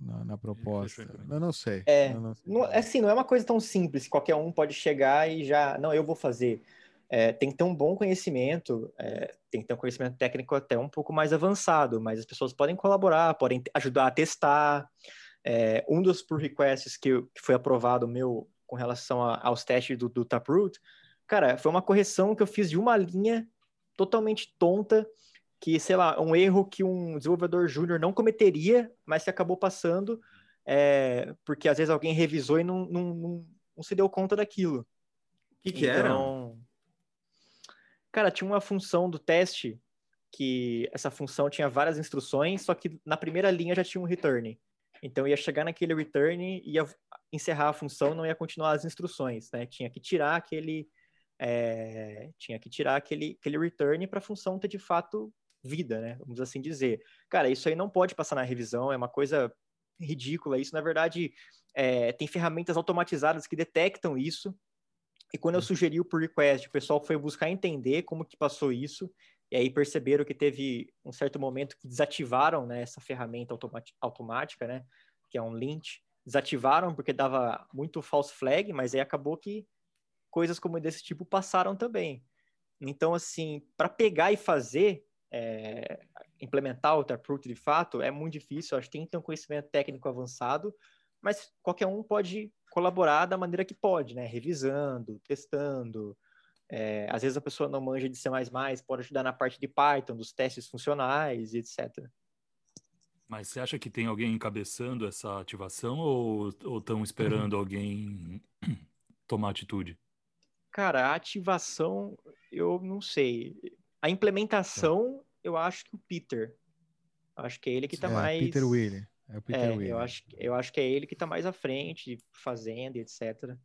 [0.00, 1.08] na, na proposta.
[1.28, 1.82] Eu não sei.
[1.86, 2.52] É, não sei.
[2.52, 5.92] Não, assim, não é uma coisa tão simples, qualquer um pode chegar e já, não,
[5.92, 6.62] eu vou fazer.
[7.10, 10.78] É, tem que ter um bom conhecimento, é, tem que ter um conhecimento técnico até
[10.78, 14.86] um pouco mais avançado, mas as pessoas podem colaborar, podem ajudar a testar.
[15.42, 19.96] É, um dos pull requests que, que, foi aprovado meu com relação a, aos testes
[19.96, 20.78] do, do Taproot,
[21.26, 23.48] cara, foi uma correção que eu fiz de uma linha
[23.98, 25.04] totalmente tonta,
[25.60, 30.20] que, sei lá, um erro que um desenvolvedor júnior não cometeria, mas que acabou passando,
[30.64, 34.80] é, porque às vezes alguém revisou e não, não, não, não se deu conta daquilo.
[34.80, 34.86] O
[35.64, 36.68] que, que então, era?
[38.12, 39.80] Cara, tinha uma função do teste
[40.30, 44.58] que essa função tinha várias instruções, só que na primeira linha já tinha um return.
[45.02, 46.84] Então ia chegar naquele return, ia
[47.32, 49.66] encerrar a função, não ia continuar as instruções, né?
[49.66, 50.88] Tinha que tirar aquele
[51.38, 56.16] é, tinha que tirar aquele, aquele return para a função ter de fato vida, né?
[56.20, 57.02] Vamos assim dizer.
[57.28, 59.52] Cara, isso aí não pode passar na revisão, é uma coisa
[60.00, 60.58] ridícula.
[60.58, 61.32] Isso, na verdade,
[61.74, 64.54] é, tem ferramentas automatizadas que detectam isso.
[65.32, 65.66] E quando eu uhum.
[65.66, 69.12] sugeri o pull request, o pessoal foi buscar entender como que passou isso,
[69.50, 73.56] e aí perceberam que teve um certo momento que desativaram né, essa ferramenta
[74.00, 74.84] automática, né?
[75.30, 76.00] Que é um lint.
[76.24, 79.66] Desativaram porque dava muito false flag, mas aí acabou que
[80.30, 82.24] coisas como desse tipo passaram também.
[82.80, 86.00] Então, assim, para pegar e fazer, é,
[86.40, 88.76] implementar o Taproot de fato, é muito difícil.
[88.76, 90.74] Acho que tem que ter um conhecimento técnico avançado,
[91.20, 94.24] mas qualquer um pode colaborar da maneira que pode, né?
[94.26, 96.16] Revisando, testando.
[96.70, 98.28] É, às vezes a pessoa não manja de C++,
[98.86, 102.06] pode ajudar na parte de Python, dos testes funcionais, etc.
[103.26, 107.58] Mas você acha que tem alguém encabeçando essa ativação ou estão esperando uhum.
[107.58, 108.42] alguém
[109.26, 109.98] tomar atitude?
[110.78, 112.16] Cara, a ativação,
[112.52, 113.56] eu não sei.
[114.00, 116.54] A implementação, eu acho que o Peter.
[117.34, 118.44] Acho que é ele que tá é, mais.
[118.44, 119.04] Peter William.
[119.28, 121.50] É o Peter é, Eu acho, eu acho que é ele que tá mais à
[121.50, 123.56] frente, fazendo, etc.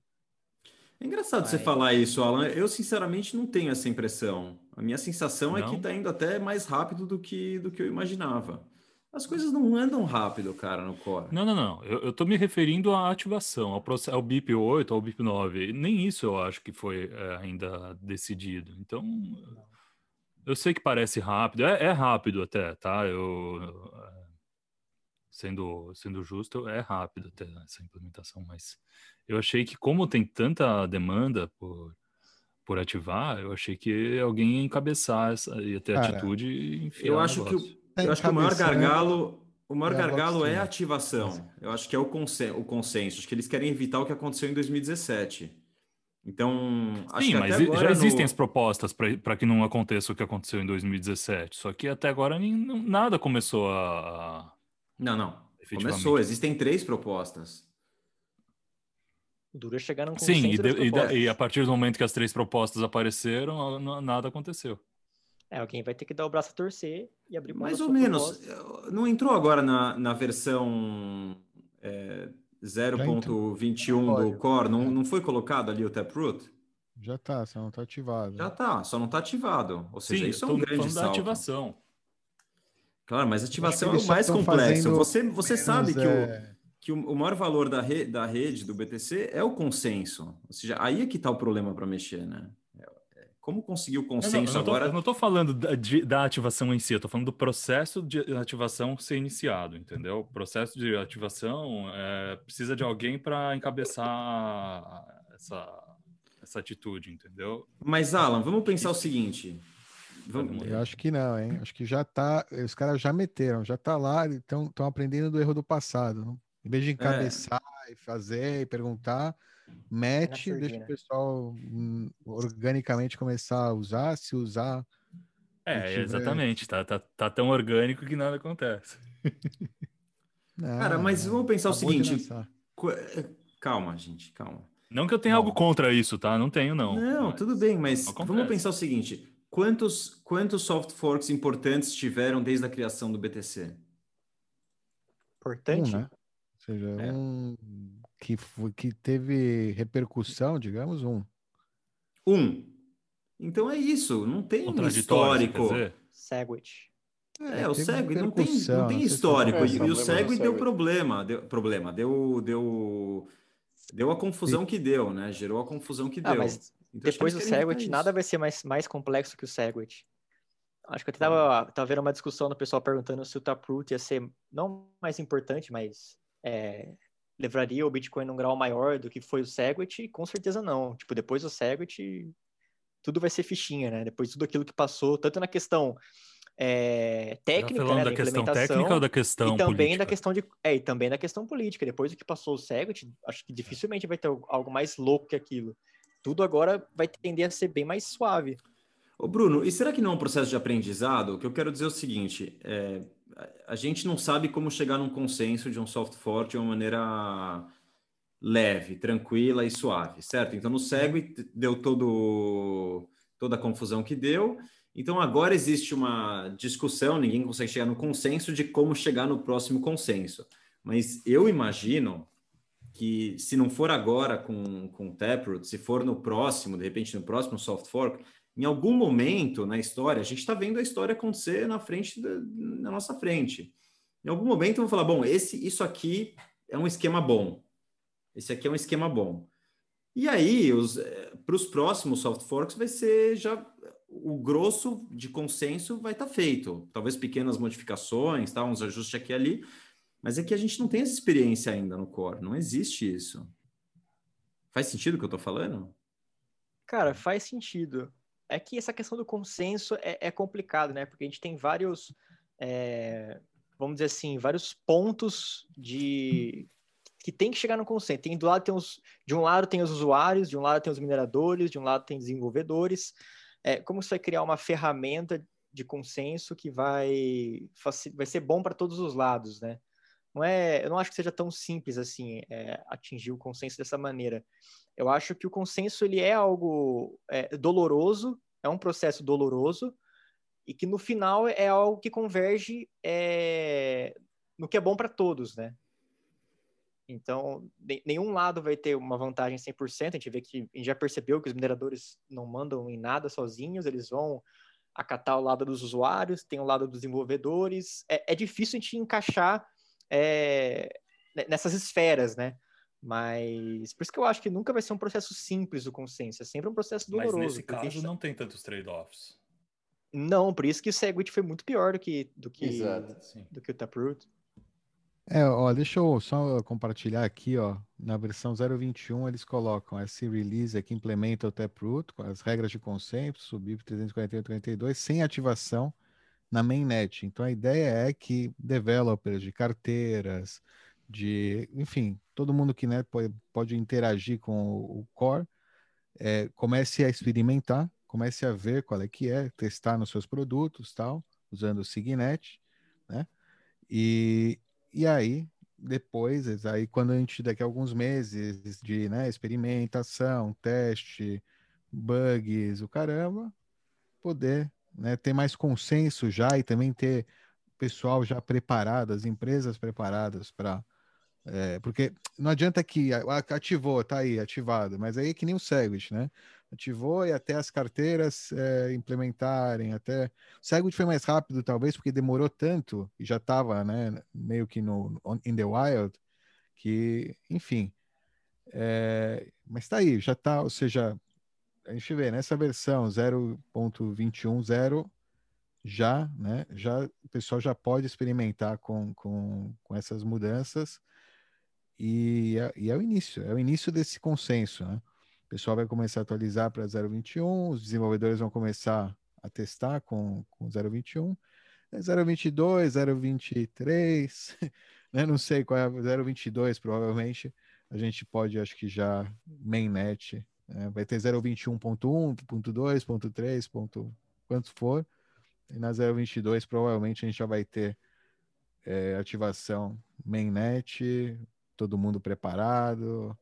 [1.00, 2.48] É engraçado você falar isso, Alan.
[2.48, 4.60] Eu, sinceramente, não tenho essa impressão.
[4.76, 5.60] A minha sensação não?
[5.60, 8.68] é que está indo até mais rápido do que, do que eu imaginava.
[9.14, 11.28] As coisas não andam rápido, cara, no core.
[11.32, 11.84] Não, não, não.
[11.84, 15.72] Eu, estou me referindo à ativação, ao, processo, ao BIP 8, ao BIP 9.
[15.72, 18.72] Nem isso eu acho que foi é, ainda decidido.
[18.80, 19.06] Então,
[20.44, 21.64] eu sei que parece rápido.
[21.64, 23.06] É, é rápido até, tá?
[23.06, 23.62] Eu,
[23.94, 24.24] é,
[25.30, 28.80] sendo, sendo justo, é rápido até essa implementação, mas
[29.28, 31.96] eu achei que como tem tanta demanda por,
[32.66, 37.08] por ativar, eu achei que alguém ia encabeçar essa, ia ter Cara, atitude e enfiar
[37.08, 40.58] Eu acho que o, eu acho que o maior gargalo o maior é gargalo é
[40.58, 41.50] a ativação.
[41.60, 43.20] Eu acho que é o, consen o consenso.
[43.20, 45.52] Acho que eles querem evitar o que aconteceu em 2017.
[46.26, 48.26] Então, Sim, mas já existem no...
[48.26, 51.58] as propostas para que não aconteça o que aconteceu em 2017.
[51.58, 54.54] Só que até agora nem, nada começou a.
[54.98, 55.42] Não, não.
[55.70, 56.20] Começou.
[56.20, 57.68] Existem três propostas.
[59.54, 62.82] Dura chegar num Sim, e, de, e, a partir do momento que as três propostas
[62.82, 64.80] apareceram, nada aconteceu.
[65.54, 68.42] É, alguém vai ter que dar o braço a torcer e abrir Mais ou menos.
[68.92, 71.38] Não entrou agora na, na versão
[71.80, 72.28] é,
[72.64, 74.68] 0.21 do Core?
[74.68, 76.52] Não, não foi colocado ali o Taproot?
[77.00, 78.36] Já tá, só não tá ativado.
[78.36, 79.88] Já tá, só não tá ativado.
[79.94, 81.10] Ou seja, Sim, isso é um grande salto.
[81.12, 81.76] ativação.
[83.06, 84.90] Claro, mas ativação é o mais complexo.
[84.96, 86.50] Você, você sabe que é...
[86.50, 90.36] o que o, maior valor da, re, da rede do BTC é o consenso.
[90.48, 92.50] Ou seja, aí é que está o problema para mexer, né?
[93.44, 94.86] Como conseguir o consenso eu não, eu não agora?
[94.86, 98.02] eu não estou falando da, de, da, ativação em si, eu estou falando do processo
[98.02, 100.20] de ativação ser iniciado, entendeu?
[100.20, 105.70] O processo de ativação é, precisa de alguém para encabeçar essa,
[106.42, 107.68] essa atitude, entendeu?
[107.84, 109.60] Mas, Alan, vamos pensar o seguinte:
[110.26, 110.66] Vamos...
[110.66, 111.60] Eu acho que não, hein?
[111.62, 112.46] Acho que já tá.
[112.50, 116.40] Os caras já meteram, já tá lá, estão aprendendo do erro do passado.
[116.64, 116.94] Em vez de é.
[116.94, 117.92] encabeçar é.
[117.92, 119.36] e fazer e perguntar,
[119.90, 124.86] mete, deixa o pessoal hum, organicamente começar a usar, se usar.
[125.66, 126.04] É, tiver...
[126.04, 126.68] exatamente.
[126.68, 128.98] Tá, tá, tá tão orgânico que nada acontece.
[130.58, 132.28] Não, Cara, mas vamos pensar o seguinte.
[133.16, 133.26] Eh,
[133.62, 134.62] calma, gente, calma.
[134.90, 135.42] Não que eu tenha não.
[135.42, 136.38] algo contra isso, tá?
[136.38, 136.96] Não tenho, não.
[136.96, 137.36] Não, mas...
[137.36, 142.70] tudo bem, mas vamos pensar o seguinte: quantos, quantos soft forks importantes tiveram desde a
[142.70, 143.76] criação do BTC?
[145.40, 145.96] Importante?
[145.96, 146.10] Um, né?
[146.58, 147.12] seja, é.
[147.12, 147.56] um
[148.24, 151.22] que, foi, que teve repercussão, digamos, um.
[152.26, 152.66] Um.
[153.38, 155.68] Então é isso, não tem um histórico.
[156.10, 156.90] Segwit.
[157.42, 159.66] É, é o Segwit não tem, não tem histórico.
[159.66, 163.28] E, e o Segwit deu problema, deu problema, deu, deu,
[163.94, 165.34] deu a confusão que deu, né?
[165.34, 166.38] Gerou a confusão que ah, deu.
[166.38, 170.08] Mas então, depois do Segwit, nada vai ser mais, mais complexo que o Segwit.
[170.88, 174.00] Acho que eu tava, tava vendo uma discussão do pessoal perguntando se o Taproot ia
[174.00, 176.94] ser não mais importante, mas é,
[177.40, 180.08] levaria o Bitcoin num grau maior do que foi o Segwit?
[180.10, 180.96] Com certeza não.
[180.96, 182.30] Tipo, depois do Segwit,
[183.02, 184.04] tudo vai ser fichinha, né?
[184.04, 185.96] Depois de tudo aquilo que passou, tanto na questão
[186.58, 189.98] é, técnica, né, da, da questão técnica ou da questão e também política?
[189.98, 191.86] da questão de é, e também da questão política.
[191.86, 195.36] Depois do que passou o Segwit, acho que dificilmente vai ter algo mais louco que
[195.36, 195.76] aquilo.
[196.22, 198.56] Tudo agora vai tender a ser bem mais suave.
[199.18, 201.36] Ô Bruno, e será que não é um processo de aprendizado?
[201.36, 203.02] O que eu quero dizer é o seguinte: é,
[203.68, 207.66] a gente não sabe como chegar num consenso de um soft fork de uma maneira
[208.42, 210.56] leve, tranquila e suave, certo?
[210.56, 213.08] Então no Segwit deu todo,
[213.40, 214.58] toda a confusão que deu.
[214.96, 219.82] Então agora existe uma discussão, ninguém consegue chegar no consenso de como chegar no próximo
[219.82, 220.46] consenso.
[220.84, 222.28] Mas eu imagino
[222.94, 227.16] que se não for agora com, com o Taproot, se for no próximo, de repente
[227.16, 228.24] no próximo soft fork,
[228.56, 232.30] em algum momento na história, a gente está vendo a história acontecer na frente da,
[232.40, 233.74] na nossa frente.
[234.24, 236.36] Em algum momento vão falar, bom, esse, isso aqui
[236.70, 237.64] é um esquema bom.
[238.36, 239.48] Esse aqui é um esquema bom.
[240.16, 243.66] E aí, eh, para os próximos soft forks, vai ser já
[244.08, 246.88] o grosso de consenso vai estar tá feito.
[246.94, 249.66] Talvez pequenas modificações, tá, uns ajustes aqui e ali,
[250.22, 252.42] mas é que a gente não tem essa experiência ainda no core.
[252.42, 253.48] Não existe isso.
[254.72, 255.94] Faz sentido o que eu estou falando?
[256.86, 258.14] Cara, faz sentido
[258.54, 261.06] é que essa questão do consenso é, é complicado, né?
[261.06, 262.14] Porque a gente tem vários,
[262.60, 263.40] é,
[263.78, 266.68] vamos dizer assim, vários pontos de
[267.24, 268.22] que tem que chegar no consenso.
[268.22, 270.92] Tem do lado tem os, de um lado tem os usuários, de um lado tem
[270.92, 273.14] os mineradores, de um lado tem desenvolvedores.
[273.64, 277.62] É, como você vai criar uma ferramenta de consenso que vai
[278.14, 279.80] vai ser bom para todos os lados, né?
[280.36, 283.98] Não é, eu não acho que seja tão simples assim é, atingir o consenso dessa
[283.98, 284.44] maneira.
[284.98, 289.94] Eu acho que o consenso ele é algo é, doloroso, é um processo doloroso
[290.66, 294.16] e que no final é algo que converge é,
[294.58, 295.76] no que é bom para todos, né?
[297.08, 297.70] Então,
[298.06, 300.08] nenhum lado vai ter uma vantagem 100%.
[300.08, 303.28] A gente vê que a gente já percebeu que os mineradores não mandam em nada
[303.28, 304.42] sozinhos, eles vão
[304.96, 308.06] acatar o lado dos usuários, tem o lado dos desenvolvedores.
[308.08, 309.68] É, é difícil a gente encaixar
[310.10, 310.90] é,
[311.50, 312.56] nessas esferas, né?
[313.04, 316.42] Mas por isso que eu acho que nunca vai ser um processo simples o consenso,
[316.42, 317.38] é sempre um processo doloroso.
[317.38, 319.38] Mas nesse caso não tem tantos trade-offs.
[320.14, 323.14] Não, por isso que o Segwit foi muito pior do que do que Exato,
[323.52, 324.26] do que o Taproot.
[325.30, 330.82] É, ó, deixa eu só compartilhar aqui, ó, na versão 0.21 eles colocam esse release
[330.84, 335.94] que implementa o Taproot com as regras de consenso, subir 348 sem ativação
[336.52, 337.26] na mainnet.
[337.26, 340.62] Então a ideia é que developers de carteiras,
[341.10, 345.48] de, enfim, todo mundo que né, pode, pode interagir com o, core,
[346.20, 350.94] é, comece a experimentar, comece a ver qual é que é, testar nos seus produtos,
[350.94, 352.60] tal, usando o Signet,
[353.08, 353.28] né?
[353.90, 354.60] E,
[354.94, 361.44] e aí, depois, aí quando a gente, daqui a alguns meses de né, experimentação, teste,
[361.92, 363.54] bugs, o caramba,
[364.22, 367.26] poder né, ter mais consenso já e também ter
[367.78, 370.84] pessoal já preparado, as empresas preparadas para
[371.46, 373.12] é, porque não adianta que
[373.50, 376.32] ativou, tá aí, ativado, mas aí é que nem o Segwit, né?
[376.72, 380.28] Ativou e até as carteiras é, implementarem, até.
[380.62, 384.82] O Segwit foi mais rápido, talvez, porque demorou tanto e já estava, né, meio que
[384.82, 386.14] no in the wild,
[386.76, 387.92] que, enfim.
[388.72, 391.20] É, mas tá aí, já tá, ou seja,
[391.86, 395.06] a gente vê nessa versão 0.210
[395.86, 401.02] já, né, já o pessoal já pode experimentar com, com, com essas mudanças
[402.00, 405.02] e é, e é o início, é o início desse consenso, né?
[405.46, 410.44] O pessoal vai começar a atualizar para 0.21, os desenvolvedores vão começar a testar com,
[410.50, 411.36] com 0.21,
[411.94, 414.72] 0.22, 0.23,
[415.14, 415.26] né?
[415.26, 417.54] Não sei qual é, 0.22 provavelmente,
[417.90, 420.90] a gente pode, acho que já mainnet, né?
[420.90, 424.16] vai ter 0.21.1, .2, .3, ponto,
[424.48, 425.06] quanto for,
[425.70, 427.96] e na 0.22 provavelmente a gente já vai ter
[428.86, 431.40] é, ativação mainnet,
[431.76, 433.38] todo mundo preparado,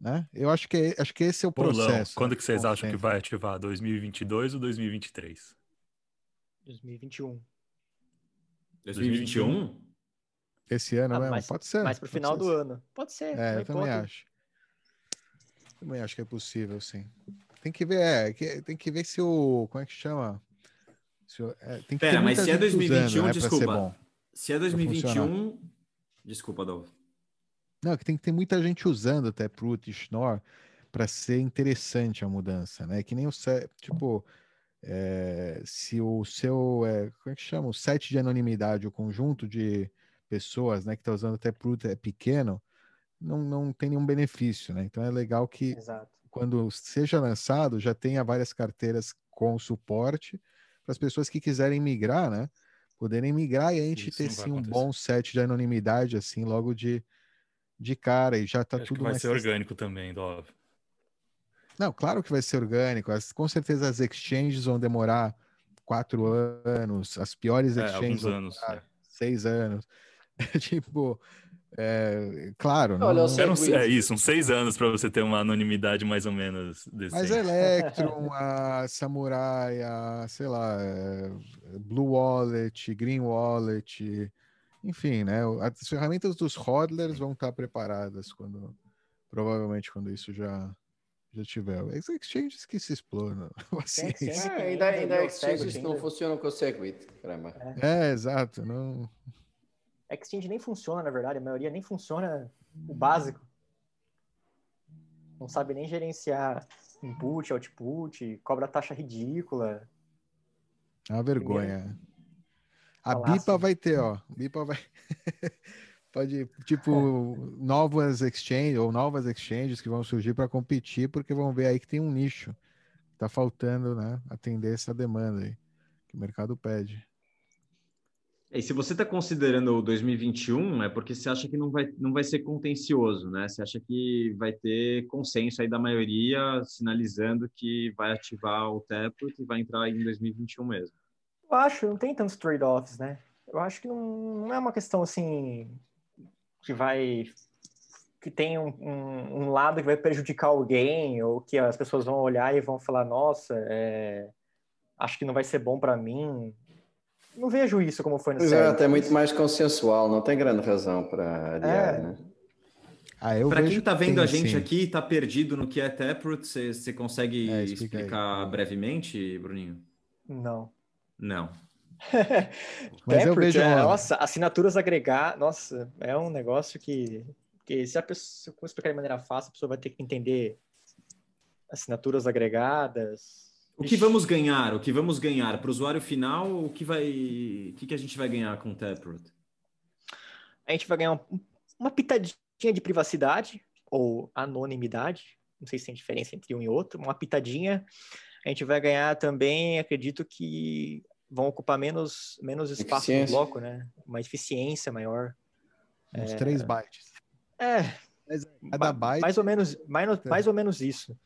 [0.00, 0.28] né?
[0.32, 2.14] Eu acho que acho que esse é o processo.
[2.14, 2.36] Quando né?
[2.36, 3.58] que vocês acham que vai ativar?
[3.58, 5.56] 2022 ou 2023?
[6.64, 7.40] 2021.
[8.84, 9.80] 2021?
[10.70, 11.34] Esse ano, ah, mesmo?
[11.34, 11.82] Mas, pode ser.
[11.82, 12.82] Mais pro final do ano.
[12.94, 13.38] Pode ser.
[13.38, 14.24] É, eu também acho.
[15.78, 17.06] Também acho que é possível, sim.
[17.60, 19.68] Tem que ver, é, tem que ver se o.
[19.70, 20.40] Como é que chama?
[21.26, 23.96] Se é, tem que Pera, mas se é 2021, usando, né, desculpa.
[24.32, 25.58] Se é 2021.
[26.24, 27.03] Desculpa, Adolfo.
[27.84, 30.40] Não, que tem que ter muita gente usando até Taproot e Schnorr
[30.90, 33.02] para ser interessante a mudança, né?
[33.02, 33.30] Que nem o
[33.80, 34.24] tipo,
[34.82, 37.68] é, se o seu, é, como é que chama?
[37.68, 39.90] O set de anonimidade, o conjunto de
[40.28, 42.62] pessoas, né, que está usando Taproot é pequeno,
[43.20, 44.84] não, não tem nenhum benefício, né?
[44.84, 46.08] Então é legal que Exato.
[46.30, 50.40] quando seja lançado já tenha várias carteiras com suporte
[50.84, 52.48] para as pessoas que quiserem migrar, né?
[52.98, 56.74] Poderem migrar e a gente Isso ter sim um bom set de anonimidade assim logo
[56.74, 57.02] de
[57.78, 59.22] de cara e já tá tudo vai mais.
[59.22, 60.46] Vai ser orgânico também, Dov.
[61.78, 63.10] Não, claro que vai ser orgânico.
[63.10, 65.34] As, com certeza as exchanges vão demorar
[65.84, 66.24] quatro
[66.64, 68.82] anos, as piores é, exchanges anos, é.
[69.02, 69.86] seis anos.
[70.60, 71.20] tipo,
[71.76, 72.98] é, claro.
[72.98, 73.76] Não, não, não...
[73.76, 77.20] É isso, uns seis anos para você ter uma anonimidade mais ou menos decente.
[77.20, 81.30] Mas a Electron, a Samurai, a, sei lá, é,
[81.80, 84.30] Blue Wallet, Green Wallet,
[84.84, 85.40] enfim, né?
[85.60, 88.76] As ferramentas dos hodlers vão estar preparadas quando
[89.30, 90.74] provavelmente quando isso já
[91.34, 91.80] já tiver.
[91.96, 93.50] As exchanges que se exploram.
[93.86, 97.52] Sim, sim, é, ainda, ainda exchanges não funcionam com o Segwit, caramba.
[97.82, 98.10] É.
[98.10, 98.64] é, exato.
[98.64, 99.10] Não...
[100.08, 101.38] Exchange nem funciona, na verdade.
[101.38, 102.52] A maioria nem funciona
[102.86, 103.44] o básico.
[105.40, 106.66] Não sabe nem gerenciar
[107.02, 109.88] input, output, cobra taxa ridícula.
[111.10, 111.78] É uma vergonha.
[111.78, 112.13] Primeiro.
[113.04, 114.16] A Bipa vai ter, ó.
[114.34, 114.78] Bipa vai.
[116.10, 121.66] Pode, tipo, novas exchanges ou novas exchanges que vão surgir para competir, porque vão ver
[121.66, 122.54] aí que tem um nicho.
[123.18, 124.22] Tá faltando, né?
[124.30, 125.56] Atender essa demanda aí
[126.08, 127.06] que o mercado pede.
[128.50, 132.12] E se você está considerando o 2021, é porque você acha que não vai, não
[132.12, 133.48] vai ser contencioso, né?
[133.48, 139.28] Você acha que vai ter consenso aí da maioria sinalizando que vai ativar o TEPO
[139.36, 140.96] e vai entrar em 2021 mesmo.
[141.50, 143.18] Eu acho, não tem tantos trade-offs, né?
[143.46, 145.70] Eu acho que não, não, é uma questão assim
[146.62, 147.24] que vai
[148.20, 152.14] que tem um, um, um, lado que vai prejudicar alguém ou que as pessoas vão
[152.16, 154.26] olhar e vão falar, nossa, é,
[154.98, 156.54] acho que não vai ser bom para mim.
[157.36, 161.04] Não vejo isso como foi no Exato, é muito mais consensual, não tem grande razão
[161.04, 161.98] para adiar, é.
[161.98, 162.16] né?
[163.20, 164.56] Ah, Para quem está vendo a gente sim.
[164.56, 169.82] aqui, está perdido no que é Taproot, você consegue é, explicar brevemente, Bruninho?
[170.28, 170.70] Não.
[171.18, 171.52] Não.
[173.06, 173.60] Mas eu vejo.
[173.60, 177.24] É, nossa, assinaturas agregar, nossa, é um negócio que,
[177.64, 180.58] que se a pessoa se explicar de maneira fácil, a pessoa vai ter que entender
[181.70, 183.44] assinaturas agregadas.
[183.76, 184.74] O que vamos ganhar?
[184.74, 186.64] O que vamos ganhar para o usuário final?
[186.64, 187.02] O que vai,
[187.70, 189.22] o que, que a gente vai ganhar com o Taproot?
[190.66, 191.20] A gente vai ganhar
[191.78, 193.60] uma pitadinha de privacidade
[193.90, 195.38] ou anonimidade.
[195.60, 197.00] Não sei se tem diferença entre um e outro.
[197.00, 197.84] Uma pitadinha.
[198.44, 203.86] A gente vai ganhar também, acredito que vão ocupar menos, menos espaço no bloco, né?
[204.06, 205.34] Uma eficiência maior.
[206.16, 206.36] Uns é...
[206.36, 207.12] 3 bytes.
[207.58, 207.82] É.
[208.70, 209.20] Cada byte.
[209.20, 210.28] Mais ou menos, mais, é.
[210.28, 211.18] mais ou menos isso.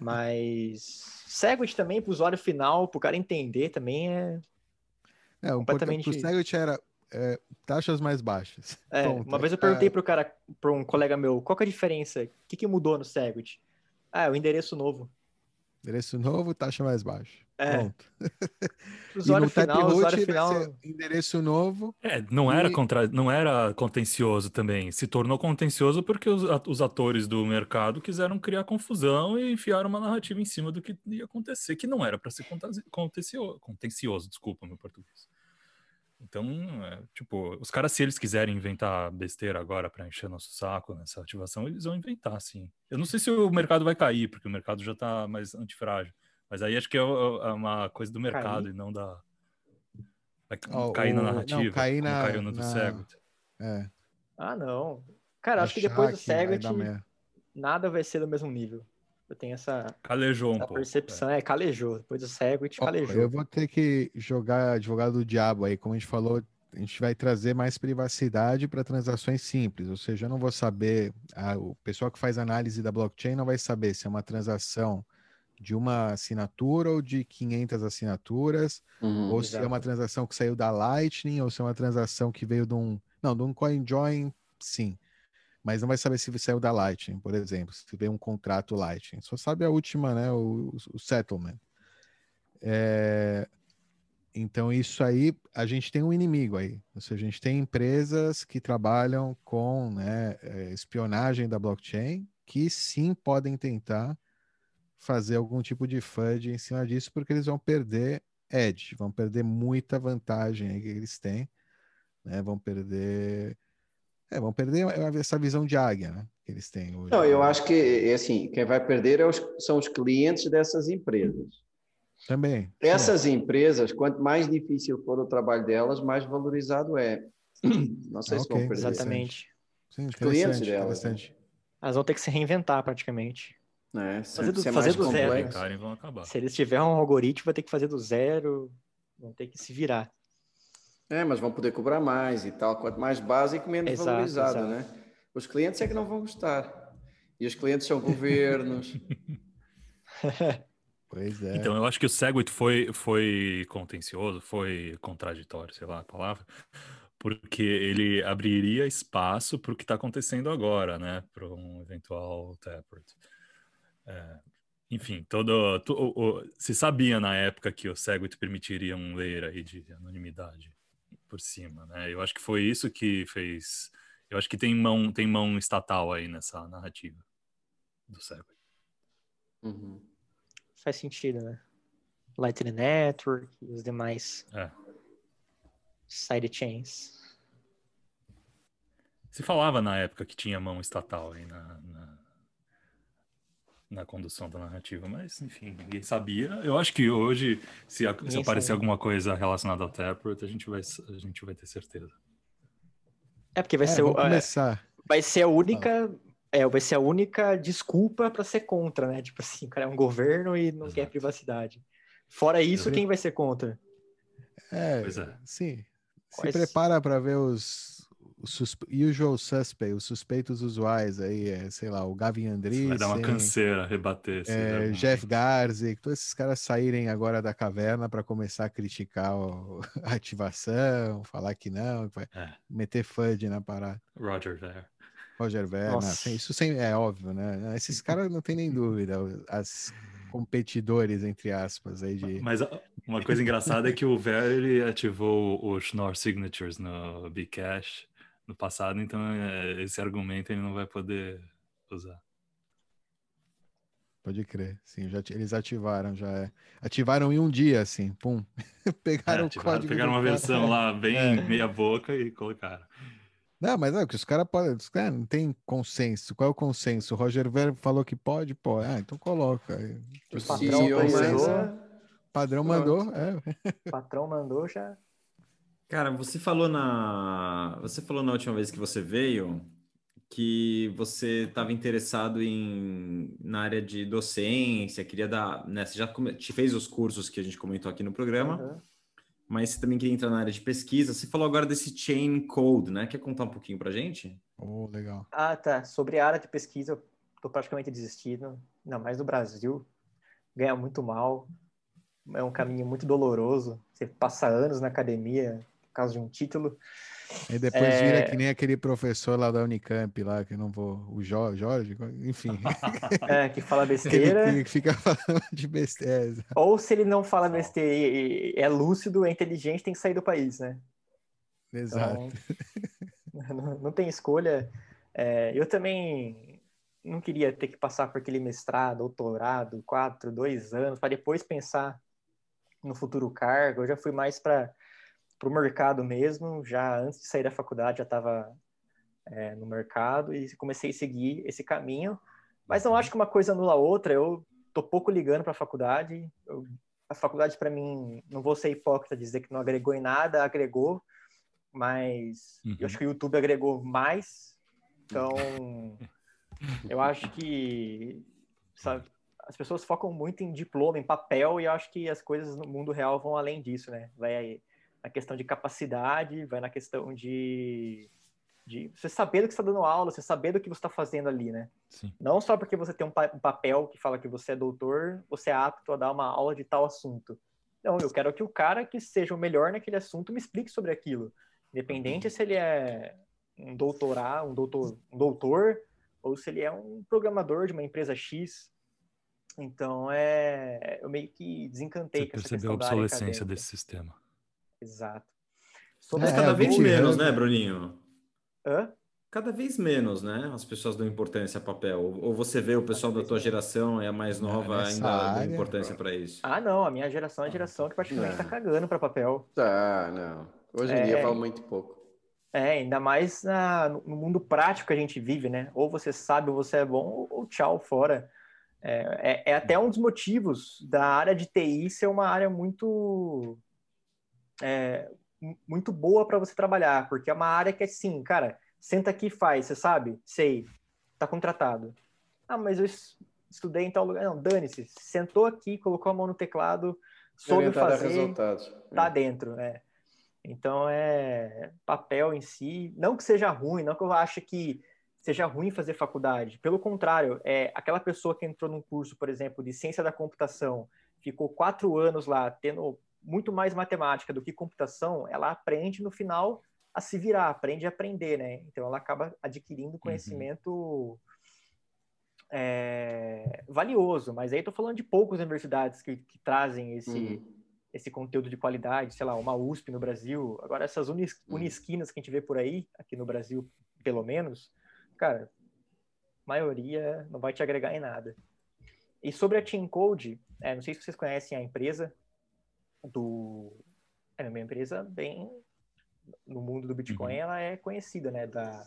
[0.00, 4.40] Mas Segwit também, para o usuário final, para o cara entender também é.
[5.42, 6.10] É, um completamente.
[6.10, 6.80] O Segwit era
[7.12, 8.78] é, taxas mais baixas.
[8.90, 9.90] É, uma vez eu perguntei é...
[9.90, 12.24] para o cara, para um colega meu, qual que é a diferença?
[12.24, 13.60] O que, que mudou no Segwit?
[14.10, 15.08] Ah, é o endereço novo.
[15.82, 17.38] Endereço novo, taxa mais baixa.
[17.58, 17.72] É.
[17.72, 18.04] Pronto.
[19.16, 20.74] usuário final, usuário final.
[20.84, 21.94] endereço novo.
[22.00, 23.08] É, não era, contra...
[23.08, 24.92] não era contencioso também.
[24.92, 30.40] Se tornou contencioso porque os, atores do mercado quiseram criar confusão e enfiaram uma narrativa
[30.40, 32.46] em cima do que ia acontecer, que não era para ser
[32.90, 35.28] contencioso, contencioso, desculpa meu português.
[36.20, 36.44] Então,
[36.84, 41.20] é, tipo, os caras, se eles quiserem inventar besteira agora para encher nosso saco nessa
[41.20, 42.70] ativação, eles vão inventar, sim.
[42.90, 46.12] Eu não sei se o mercado vai cair, porque o mercado já tá mais antifrágil.
[46.50, 48.74] Mas aí acho que é, é uma coisa do mercado cair.
[48.74, 49.20] e não da.
[50.48, 51.16] Vai oh, cair o...
[51.16, 51.62] na narrativa.
[51.62, 53.04] Não, cair na, caiu no do na...
[53.60, 53.90] É.
[54.36, 55.04] Ah, não.
[55.42, 56.66] Cara, acho que depois do Segwit,
[57.54, 58.84] nada vai ser do mesmo nível.
[59.28, 61.28] Eu tenho essa, calejou essa um percepção.
[61.28, 61.38] Pouco, é.
[61.38, 61.98] é, calejou.
[61.98, 63.14] Depois do Segwit, calejou.
[63.14, 65.76] Eu vou ter que jogar advogado do diabo aí.
[65.76, 69.88] Como a gente falou, a gente vai trazer mais privacidade para transações simples.
[69.88, 73.44] Ou seja, eu não vou saber, a, o pessoal que faz análise da blockchain não
[73.44, 75.04] vai saber se é uma transação
[75.60, 80.54] de uma assinatura ou de 500 assinaturas, uhum, ou se é uma transação que saiu
[80.54, 82.98] da Lightning, ou se é uma transação que veio de um.
[83.20, 84.96] Não, de um CoinJoin, sim
[85.68, 89.20] mas não vai saber se saiu da Lightning, por exemplo, se veio um contrato Lightning.
[89.20, 90.32] Só sabe a última, né?
[90.32, 91.58] O, o settlement.
[92.62, 93.46] É...
[94.34, 96.80] Então, isso aí, a gente tem um inimigo aí.
[96.94, 102.70] Ou seja, a gente tem empresas que trabalham com né, é, espionagem da blockchain, que
[102.70, 104.16] sim podem tentar
[104.96, 109.44] fazer algum tipo de FUD em cima disso, porque eles vão perder edge, vão perder
[109.44, 111.46] muita vantagem que eles têm,
[112.24, 112.40] né?
[112.40, 113.54] Vão perder
[114.30, 116.26] é, vão perder essa visão de águia, né?
[116.44, 117.10] Que eles têm hoje.
[117.10, 121.46] Não, eu acho que, assim, quem vai perder é os, são os clientes dessas empresas.
[122.26, 122.72] Também.
[122.80, 123.32] Essas sim.
[123.32, 127.24] empresas, quanto mais difícil for o trabalho delas, mais valorizado é.
[128.10, 128.58] Não sei ah, se okay.
[128.58, 128.88] vão perder.
[128.88, 129.48] Exatamente.
[129.90, 131.02] Sim, os clientes delas.
[131.04, 131.16] Né?
[131.80, 133.56] Elas vão ter que se reinventar praticamente.
[133.96, 135.48] É, fazer do, fazer do zero.
[136.26, 138.70] Se eles tiverem um algoritmo, vai ter que fazer do zero,
[139.18, 140.12] vão ter que se virar.
[141.10, 142.76] É, mas vão poder cobrar mais e tal.
[142.76, 144.70] Quanto mais básico, menos exato, valorizado, exato.
[144.70, 145.04] né?
[145.34, 146.94] Os clientes é que não vão gostar.
[147.40, 148.94] E os clientes são governos.
[151.08, 151.56] pois é.
[151.56, 156.44] Então, eu acho que o Segwit foi, foi contencioso, foi contraditório, sei lá a palavra,
[157.18, 161.24] porque ele abriria espaço para o que está acontecendo agora, né?
[161.32, 163.06] Para um eventual Taproot.
[164.06, 164.38] É,
[164.90, 165.82] enfim, todo,
[166.58, 170.72] se sabia na época que o Segwit permitiria um layer aí de anonimidade
[171.28, 172.12] por cima, né?
[172.12, 173.90] Eu acho que foi isso que fez.
[174.30, 177.24] Eu acho que tem mão, tem mão estatal aí nessa narrativa
[178.08, 178.56] do Segway.
[179.62, 180.00] Uhum.
[180.76, 181.60] Faz sentido, né?
[182.36, 184.70] Lightning Network e os demais é.
[186.06, 187.36] sidechains.
[189.30, 192.17] Se falava na época que tinha mão estatal aí na, na
[193.90, 196.48] na condução da narrativa, mas enfim, ninguém sabia.
[196.62, 200.68] Eu acho que hoje, se, a, se aparecer alguma coisa relacionada ao Taproot, a gente
[200.68, 202.12] vai, a gente vai ter certeza.
[203.54, 204.86] É porque vai é, ser o, começar.
[205.06, 206.10] vai ser a única
[206.52, 209.22] é, vai ser a única desculpa para ser contra, né?
[209.22, 210.94] Tipo assim, o cara é um governo e não Exato.
[210.94, 211.82] quer privacidade.
[212.28, 213.78] Fora isso, quem vai ser contra?
[214.70, 215.36] É, é.
[215.44, 215.84] sim.
[216.30, 216.54] Se Quais...
[216.54, 217.97] prepara para ver os
[218.40, 222.88] os usual suspect, os suspeitos usuais aí, é, sei lá, o Gavin Andreessen...
[222.88, 224.44] Vai dar uma canseira rebater.
[224.46, 229.80] É, Jeff Garzi, todos esses caras saírem agora da caverna para começar a criticar o,
[230.04, 232.48] a ativação, falar que não, vai é.
[232.70, 234.00] meter FUD na parada.
[234.18, 234.86] Roger Ver.
[235.38, 237.74] Roger Ver, não, isso sem, é óbvio, né?
[237.76, 239.16] Esses caras não tem nem dúvida,
[239.48, 239.92] as
[240.32, 242.40] competidores, entre aspas, aí de...
[242.40, 242.60] Mas
[243.06, 248.08] uma coisa engraçada é que o Ver, ele ativou o Schnorr Signatures no Bcash
[248.48, 251.38] no passado, então é, esse argumento ele não vai poder
[251.90, 252.18] usar.
[254.22, 256.52] Pode crer, sim, já, eles ativaram, já é.
[256.82, 258.42] Ativaram em um dia, assim, pum.
[259.04, 259.88] pegaram é, ativaram, o código.
[259.88, 261.40] Pegaram uma versão lá bem é.
[261.42, 262.84] meia boca e colocaram.
[263.60, 264.76] Não, mas é que os caras podem.
[264.92, 266.34] Cara, não tem consenso.
[266.34, 267.14] Qual é o consenso?
[267.14, 268.86] O Roger Ver falou que pode, pode.
[268.86, 269.74] Ah, então coloca.
[270.32, 271.88] O padrão mandou.
[272.32, 273.36] Padrão mandou, é.
[273.86, 274.96] O patrão mandou já.
[275.88, 277.78] Cara, você falou na.
[277.80, 279.64] Você falou na última vez que você veio
[280.30, 286.34] que você estava interessado em na área de docência, queria dar, né, você já come,
[286.34, 288.80] te fez os cursos que a gente comentou aqui no programa, uhum.
[289.48, 291.14] mas você também queria entrar na área de pesquisa.
[291.14, 293.06] Você falou agora desse chain code, né?
[293.06, 294.38] Quer contar um pouquinho para gente?
[294.58, 295.26] Oh, legal.
[295.32, 295.84] Ah, tá.
[295.84, 297.02] Sobre a área de pesquisa, eu
[297.40, 299.86] tô praticamente desistindo, ainda mais no Brasil.
[300.54, 301.48] Ganha muito mal.
[302.34, 303.80] É um caminho muito doloroso.
[303.94, 305.66] Você passa anos na academia
[305.98, 306.78] causa de um título.
[307.50, 308.04] E depois é...
[308.04, 311.06] vira que nem aquele professor lá da Unicamp, lá, que não vou.
[311.10, 312.58] O Jorge, enfim.
[313.28, 314.48] É, que fala besteira.
[314.48, 316.44] Ele fica falando de besteira.
[316.54, 320.22] Ou se ele não fala besteira e é lúcido, é inteligente, tem que sair do
[320.22, 320.78] país, né?
[321.72, 322.28] Exato.
[323.34, 324.70] Então, não, não tem escolha.
[325.12, 326.62] É, eu também
[327.04, 332.00] não queria ter que passar por aquele mestrado, doutorado, quatro, dois anos, para depois pensar
[332.82, 333.82] no futuro cargo.
[333.82, 334.72] Eu já fui mais para
[335.38, 338.52] para o mercado mesmo, já antes de sair da faculdade já estava
[339.26, 342.18] é, no mercado e comecei a seguir esse caminho.
[342.66, 344.12] Mas não acho que uma coisa anula a outra.
[344.12, 346.30] Eu tô pouco ligando para a faculdade.
[346.46, 346.64] Eu,
[347.08, 351.02] a faculdade para mim, não vou ser hipócrita dizer que não agregou em nada, agregou,
[351.72, 352.76] mas uhum.
[352.78, 354.54] eu acho que o YouTube agregou mais.
[355.06, 355.30] Então,
[356.90, 358.22] eu acho que
[358.74, 359.10] sabe,
[359.40, 362.68] as pessoas focam muito em diploma, em papel, e eu acho que as coisas no
[362.68, 364.10] mundo real vão além disso, né?
[364.14, 364.60] Vai
[365.02, 368.10] na questão de capacidade, vai na questão de,
[368.66, 371.28] de você saber do que está dando aula, você saber do que você está fazendo
[371.28, 371.70] ali, né?
[371.88, 372.12] Sim.
[372.20, 375.24] Não só porque você tem um, pa um, papel que fala que você é doutor,
[375.28, 377.38] você é apto a dar uma aula de tal assunto.
[377.82, 380.90] Não, eu quero que o cara que seja o melhor naquele assunto me explique sobre
[380.90, 381.32] aquilo.
[381.72, 382.30] Independente uhum.
[382.30, 383.14] se ele é
[383.58, 385.80] um doutorado, um doutor, um doutor,
[386.22, 388.70] ou se ele é um programador de uma empresa X.
[389.56, 394.14] Então, é, eu meio que desencantei Você com essa percebeu a obsolescência desse sistema.
[394.80, 395.26] Exato.
[395.98, 397.98] Sobre é, cada vez menos, né, Bruninho?
[398.66, 398.92] Hã?
[399.30, 400.50] Cada vez menos, né?
[400.54, 402.00] As pessoas dão importância a papel.
[402.00, 405.52] Ou você vê o pessoal da tua geração, é a mais nova, ainda área, dá
[405.52, 406.40] importância para isso?
[406.42, 406.86] Ah, não.
[406.86, 409.46] A minha geração é a geração que praticamente está cagando para papel.
[409.54, 410.48] Tá, não.
[410.72, 411.02] Hoje em é...
[411.02, 411.98] dia fala muito pouco.
[412.54, 415.70] É, ainda mais na, no mundo prático que a gente vive, né?
[415.74, 418.30] Ou você sabe ou você é bom, ou, ou tchau, fora.
[418.80, 423.58] É, é, é, até um dos motivos da área de TI ser uma área muito
[424.62, 425.10] é,
[425.66, 429.26] muito boa para você trabalhar, porque é uma área que é assim, cara, senta aqui
[429.26, 430.20] e faz, você sabe?
[430.24, 430.66] Sei,
[431.18, 431.94] tá contratado.
[432.46, 432.86] Ah, mas eu
[433.50, 434.24] estudei em tal lugar.
[434.24, 436.98] Não, dane-se, sentou aqui, colocou a mão no teclado,
[437.36, 438.74] soube fazer, resultados.
[438.94, 439.10] tá é.
[439.10, 439.80] dentro, né?
[440.42, 444.80] Então, é papel em si, não que seja ruim, não que eu ache que
[445.20, 446.58] seja ruim fazer faculdade.
[446.58, 450.88] Pelo contrário, é aquela pessoa que entrou num curso, por exemplo, de ciência da computação,
[451.20, 452.98] ficou quatro anos lá, tendo
[453.28, 456.62] muito mais matemática do que computação, ela aprende no final
[456.94, 458.62] a se virar, aprende a aprender, né?
[458.66, 459.98] Então ela acaba adquirindo uhum.
[459.98, 461.18] conhecimento uhum.
[462.50, 464.32] é, valioso.
[464.32, 467.54] Mas aí estou falando de poucas universidades que, que trazem esse, uhum.
[467.92, 470.58] esse conteúdo de qualidade, sei lá, uma USP no Brasil.
[470.62, 471.56] Agora essas unis, uhum.
[471.56, 473.70] unisquinas que a gente vê por aí, aqui no Brasil
[474.02, 474.72] pelo menos,
[475.18, 475.50] cara,
[476.46, 478.34] maioria não vai te agregar em nada.
[479.22, 482.14] E sobre a Team Code, é, não sei se vocês conhecem a empresa,
[483.04, 483.72] do
[484.36, 485.50] é uma empresa bem
[486.46, 487.40] no mundo do Bitcoin uhum.
[487.40, 488.86] ela é conhecida né da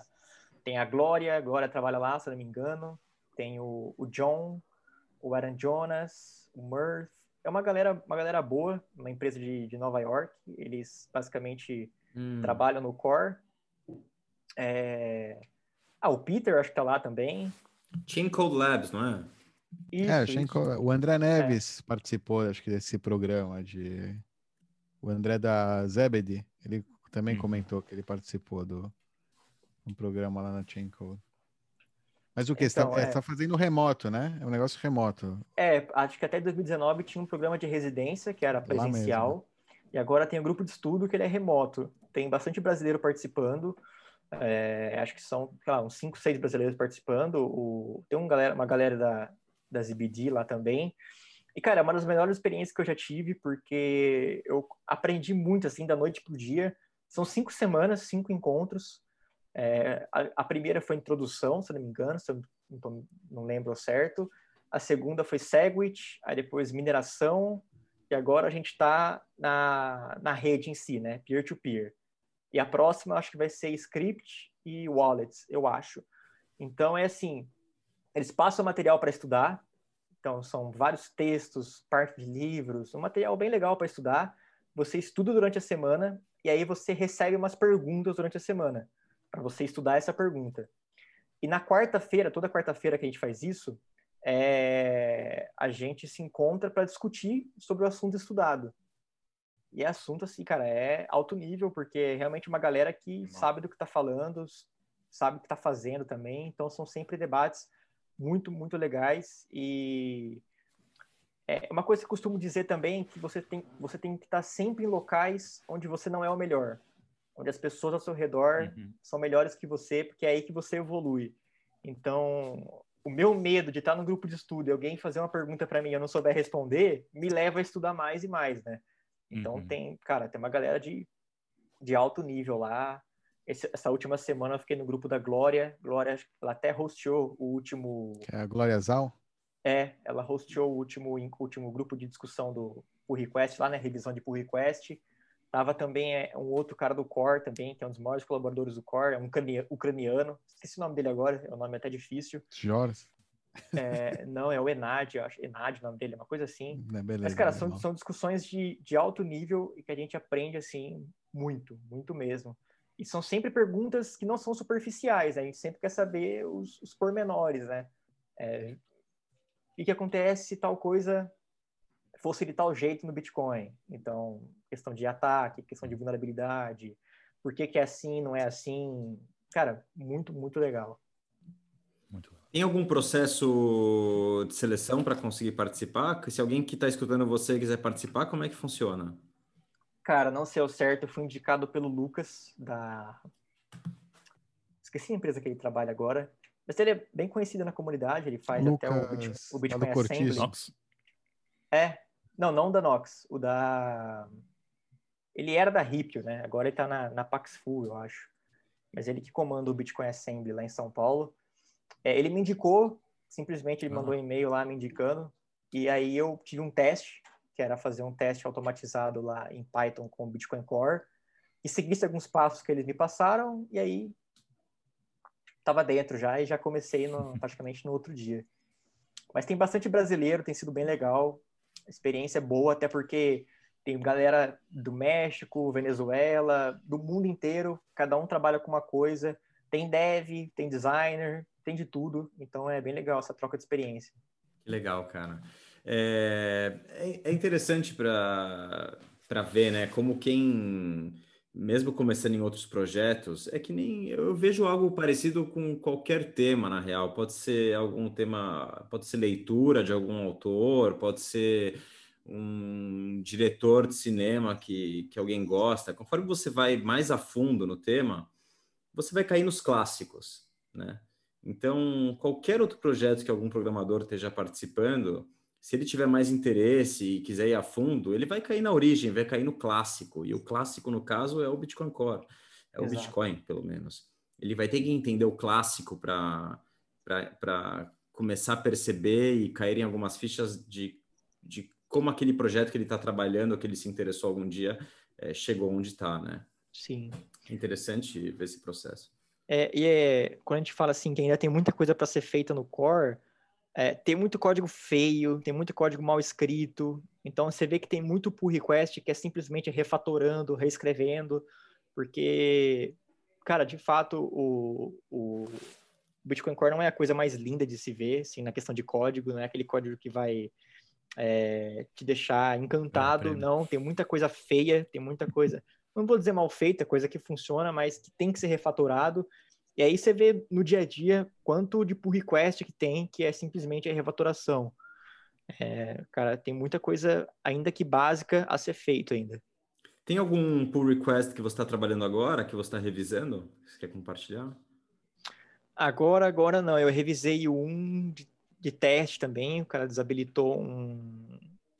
[0.63, 2.99] tem a Glória agora trabalha lá se não me engano
[3.35, 4.61] tem o, o John
[5.21, 7.09] o Aaron Jonas o Murph
[7.43, 12.41] é uma galera uma galera boa uma empresa de, de Nova York eles basicamente hum.
[12.41, 13.35] trabalham no core
[14.57, 15.39] é...
[15.99, 17.51] ah o Peter acho que tá lá também
[18.07, 19.40] Chain Code Labs não é
[19.91, 20.59] isso, é, isso.
[20.79, 21.83] o André Neves é.
[21.83, 24.17] participou, acho que, desse programa de.
[25.01, 27.39] O André da Zebedi, ele também hum.
[27.39, 28.93] comentou que ele participou do
[29.85, 31.19] um programa lá na Chain Code.
[32.35, 32.65] Mas o que?
[32.65, 33.13] Então, você está é...
[33.13, 34.37] tá fazendo remoto, né?
[34.41, 35.39] É um negócio remoto.
[35.57, 39.45] É, acho que até 2019 tinha um programa de residência que era presencial.
[39.93, 41.91] E agora tem um grupo de estudo que ele é remoto.
[42.13, 43.75] Tem bastante brasileiro participando.
[44.39, 47.35] É, acho que são, lá, uns 5, 6 brasileiros participando.
[47.35, 49.31] O, tem um galera, uma galera da,
[49.71, 50.93] da ZBD lá também.
[51.55, 55.67] E, cara, é uma das melhores experiências que eu já tive, porque eu aprendi muito,
[55.67, 56.75] assim, da noite pro dia.
[57.09, 59.01] São cinco semanas, cinco encontros.
[59.53, 63.75] É, a, a, primeira foi introdução, se não me engano, se eu não, não lembro
[63.75, 64.29] certo.
[64.71, 67.61] A segunda foi Segwit, aí depois mineração,
[68.09, 71.21] e agora a gente está na, na rede em si, né?
[71.25, 71.87] Peer-to-peer.
[71.87, 71.93] -peer.
[72.53, 76.03] E a próxima acho que vai ser script e wallets, eu acho.
[76.59, 77.49] Então é assim,
[78.13, 79.63] eles passam material para estudar,
[80.19, 84.35] então são vários textos, parte de livros, um material bem legal para estudar.
[84.75, 88.89] Você estuda durante a semana e aí você recebe umas perguntas durante a semana
[89.31, 90.69] para você estudar essa pergunta.
[91.41, 93.79] E na quarta-feira, toda quarta-feira que a gente faz isso,
[94.23, 98.71] é, a gente se encontra para discutir sobre o assunto estudado.
[99.73, 103.61] E é assunto, assim, cara, é alto nível, porque é realmente uma galera que sabe
[103.61, 104.45] do que está falando,
[105.09, 106.47] sabe o que está fazendo também.
[106.47, 107.67] Então, são sempre debates
[108.21, 109.47] muito, muito legais.
[109.51, 110.41] E
[111.47, 114.43] é uma coisa que eu costumo dizer também que você tem, você tem que estar
[114.43, 116.79] sempre em locais onde você não é o melhor.
[117.35, 118.93] Onde as pessoas ao seu redor uhum.
[119.01, 121.35] são melhores que você, porque é aí que você evolui.
[121.83, 125.65] Então, o meu medo de estar no grupo de estudo e alguém fazer uma pergunta
[125.65, 128.79] para mim e eu não souber responder, me leva a estudar mais e mais, né?
[129.31, 129.67] Então uhum.
[129.67, 131.07] tem, cara, tem uma galera de,
[131.81, 133.01] de alto nível lá.
[133.45, 135.77] Esse, essa última semana eu fiquei no grupo da Glória.
[135.81, 138.13] Glória, ela até hosteou o último.
[138.21, 139.11] Que é a Glória Zal?
[139.63, 143.77] É, ela hosteou o último, último grupo de discussão do pull request lá, né?
[143.77, 144.99] Revisão de pull request.
[145.51, 148.75] Tava também é, um outro cara do Core também, que é um dos maiores colaboradores
[148.75, 149.29] do Core, é um
[149.69, 150.39] ucraniano.
[150.47, 152.41] Esqueci o nome dele agora, é um nome até difícil.
[152.49, 153.09] Joras.
[153.75, 155.43] É, não, é o Enad, eu acho.
[155.43, 156.85] Enad o nome dele, é uma coisa assim.
[156.95, 160.15] É beleza, Mas, cara, são, são discussões de, de alto nível e que a gente
[160.15, 162.57] aprende, assim, muito, muito mesmo.
[162.97, 165.41] E são sempre perguntas que não são superficiais, né?
[165.41, 167.87] a gente sempre quer saber os, os pormenores, né?
[168.39, 168.75] É,
[169.77, 171.31] o que acontece se tal coisa
[172.21, 173.73] fosse de tal jeito no Bitcoin?
[173.89, 176.95] Então, questão de ataque, questão de vulnerabilidade,
[177.41, 179.19] por que, que é assim, não é assim.
[179.51, 181.01] Cara, muito, muito legal.
[182.09, 186.21] Muito Tem algum processo de seleção para conseguir participar?
[186.29, 189.17] Se alguém que está escutando você quiser participar, como é que funciona?
[190.11, 193.17] Cara, não sei o certo, eu fui indicado pelo Lucas, da.
[194.83, 196.29] Esqueci a empresa que ele trabalha agora.
[196.67, 199.31] Mas ele é bem conhecido na comunidade, ele faz Lucas, até o, Bit...
[199.53, 200.37] o Bitcoin Assembly.
[201.71, 201.97] É,
[202.37, 204.27] não, não da Nox, o da
[205.33, 206.43] ele era da Ripio, né?
[206.43, 208.29] Agora ele está na, na Paxful, eu acho.
[208.93, 211.33] Mas ele que comanda o Bitcoin Assembly lá em São Paulo.
[212.03, 214.01] É, ele me indicou, simplesmente ele uhum.
[214.01, 215.33] mandou um e-mail lá me indicando.
[215.71, 217.20] E aí eu tive um teste,
[217.53, 221.01] que era fazer um teste automatizado lá em Python com o Bitcoin Core.
[221.63, 224.11] E seguisse alguns passos que eles me passaram, e aí
[225.59, 228.45] estava dentro já e já comecei no, praticamente no outro dia.
[229.33, 231.39] Mas tem bastante brasileiro, tem sido bem legal.
[231.87, 233.45] A experiência é boa, até porque
[233.83, 239.37] tem galera do México, Venezuela, do mundo inteiro, cada um trabalha com uma coisa.
[239.69, 242.31] Tem dev, tem designer, tem de tudo.
[242.39, 244.13] Então é bem legal essa troca de experiência.
[244.63, 245.41] Que legal, cara.
[245.83, 248.97] É, é, é interessante para
[249.51, 251.13] ver, né, como quem,
[251.53, 256.69] mesmo começando em outros projetos, é que nem eu vejo algo parecido com qualquer tema,
[256.69, 257.13] na real.
[257.13, 261.81] Pode ser algum tema, pode ser leitura de algum autor, pode ser
[262.25, 267.75] um diretor de cinema que, que alguém gosta, conforme você vai mais a fundo no
[267.75, 268.29] tema,
[268.93, 270.99] você vai cair nos clássicos, né?
[271.43, 275.27] Então, qualquer outro projeto que algum programador esteja participando,
[275.61, 279.11] se ele tiver mais interesse e quiser ir a fundo, ele vai cair na origem,
[279.11, 280.25] vai cair no clássico.
[280.25, 282.25] E o clássico, no caso, é o Bitcoin Core,
[282.73, 282.83] é Exato.
[282.83, 284.09] o Bitcoin, pelo menos.
[284.39, 286.59] Ele vai ter que entender o clássico para
[288.11, 290.99] começar a perceber e cair em algumas fichas de,
[291.43, 294.79] de como aquele projeto que ele está trabalhando, que ele se interessou algum dia,
[295.15, 296.43] é, chegou onde está, né?
[296.73, 297.11] Sim.
[297.51, 299.13] Interessante ver esse processo.
[299.47, 302.21] É, e é, quando a gente fala assim que ainda tem muita coisa para ser
[302.21, 303.17] feita no core,
[303.73, 307.01] é, tem muito código feio, tem muito código mal escrito.
[307.23, 311.43] Então você vê que tem muito pull request que é simplesmente refatorando, reescrevendo,
[311.95, 312.93] porque,
[313.45, 315.47] cara, de fato, o, o
[316.23, 318.83] Bitcoin Core não é a coisa mais linda de se ver, assim, na questão de
[318.83, 320.51] código, não é aquele código que vai
[321.17, 323.35] é, te deixar encantado.
[323.35, 325.63] Não, tem muita coisa feia, tem muita coisa,
[325.95, 329.27] não vou dizer mal feita, coisa que funciona, mas que tem que ser refatorado.
[329.77, 333.23] E aí você vê no dia a dia quanto de pull request que tem, que
[333.23, 334.73] é simplesmente a refatoração.
[335.59, 339.41] É, cara, tem muita coisa ainda que básica a ser feito ainda.
[340.05, 343.51] Tem algum pull request que você está trabalhando agora, que você está revisando?
[343.65, 344.55] Você quer compartilhar?
[345.75, 346.77] Agora, agora não.
[346.77, 348.27] Eu revisei um de
[348.61, 351.27] de teste também, o cara desabilitou um.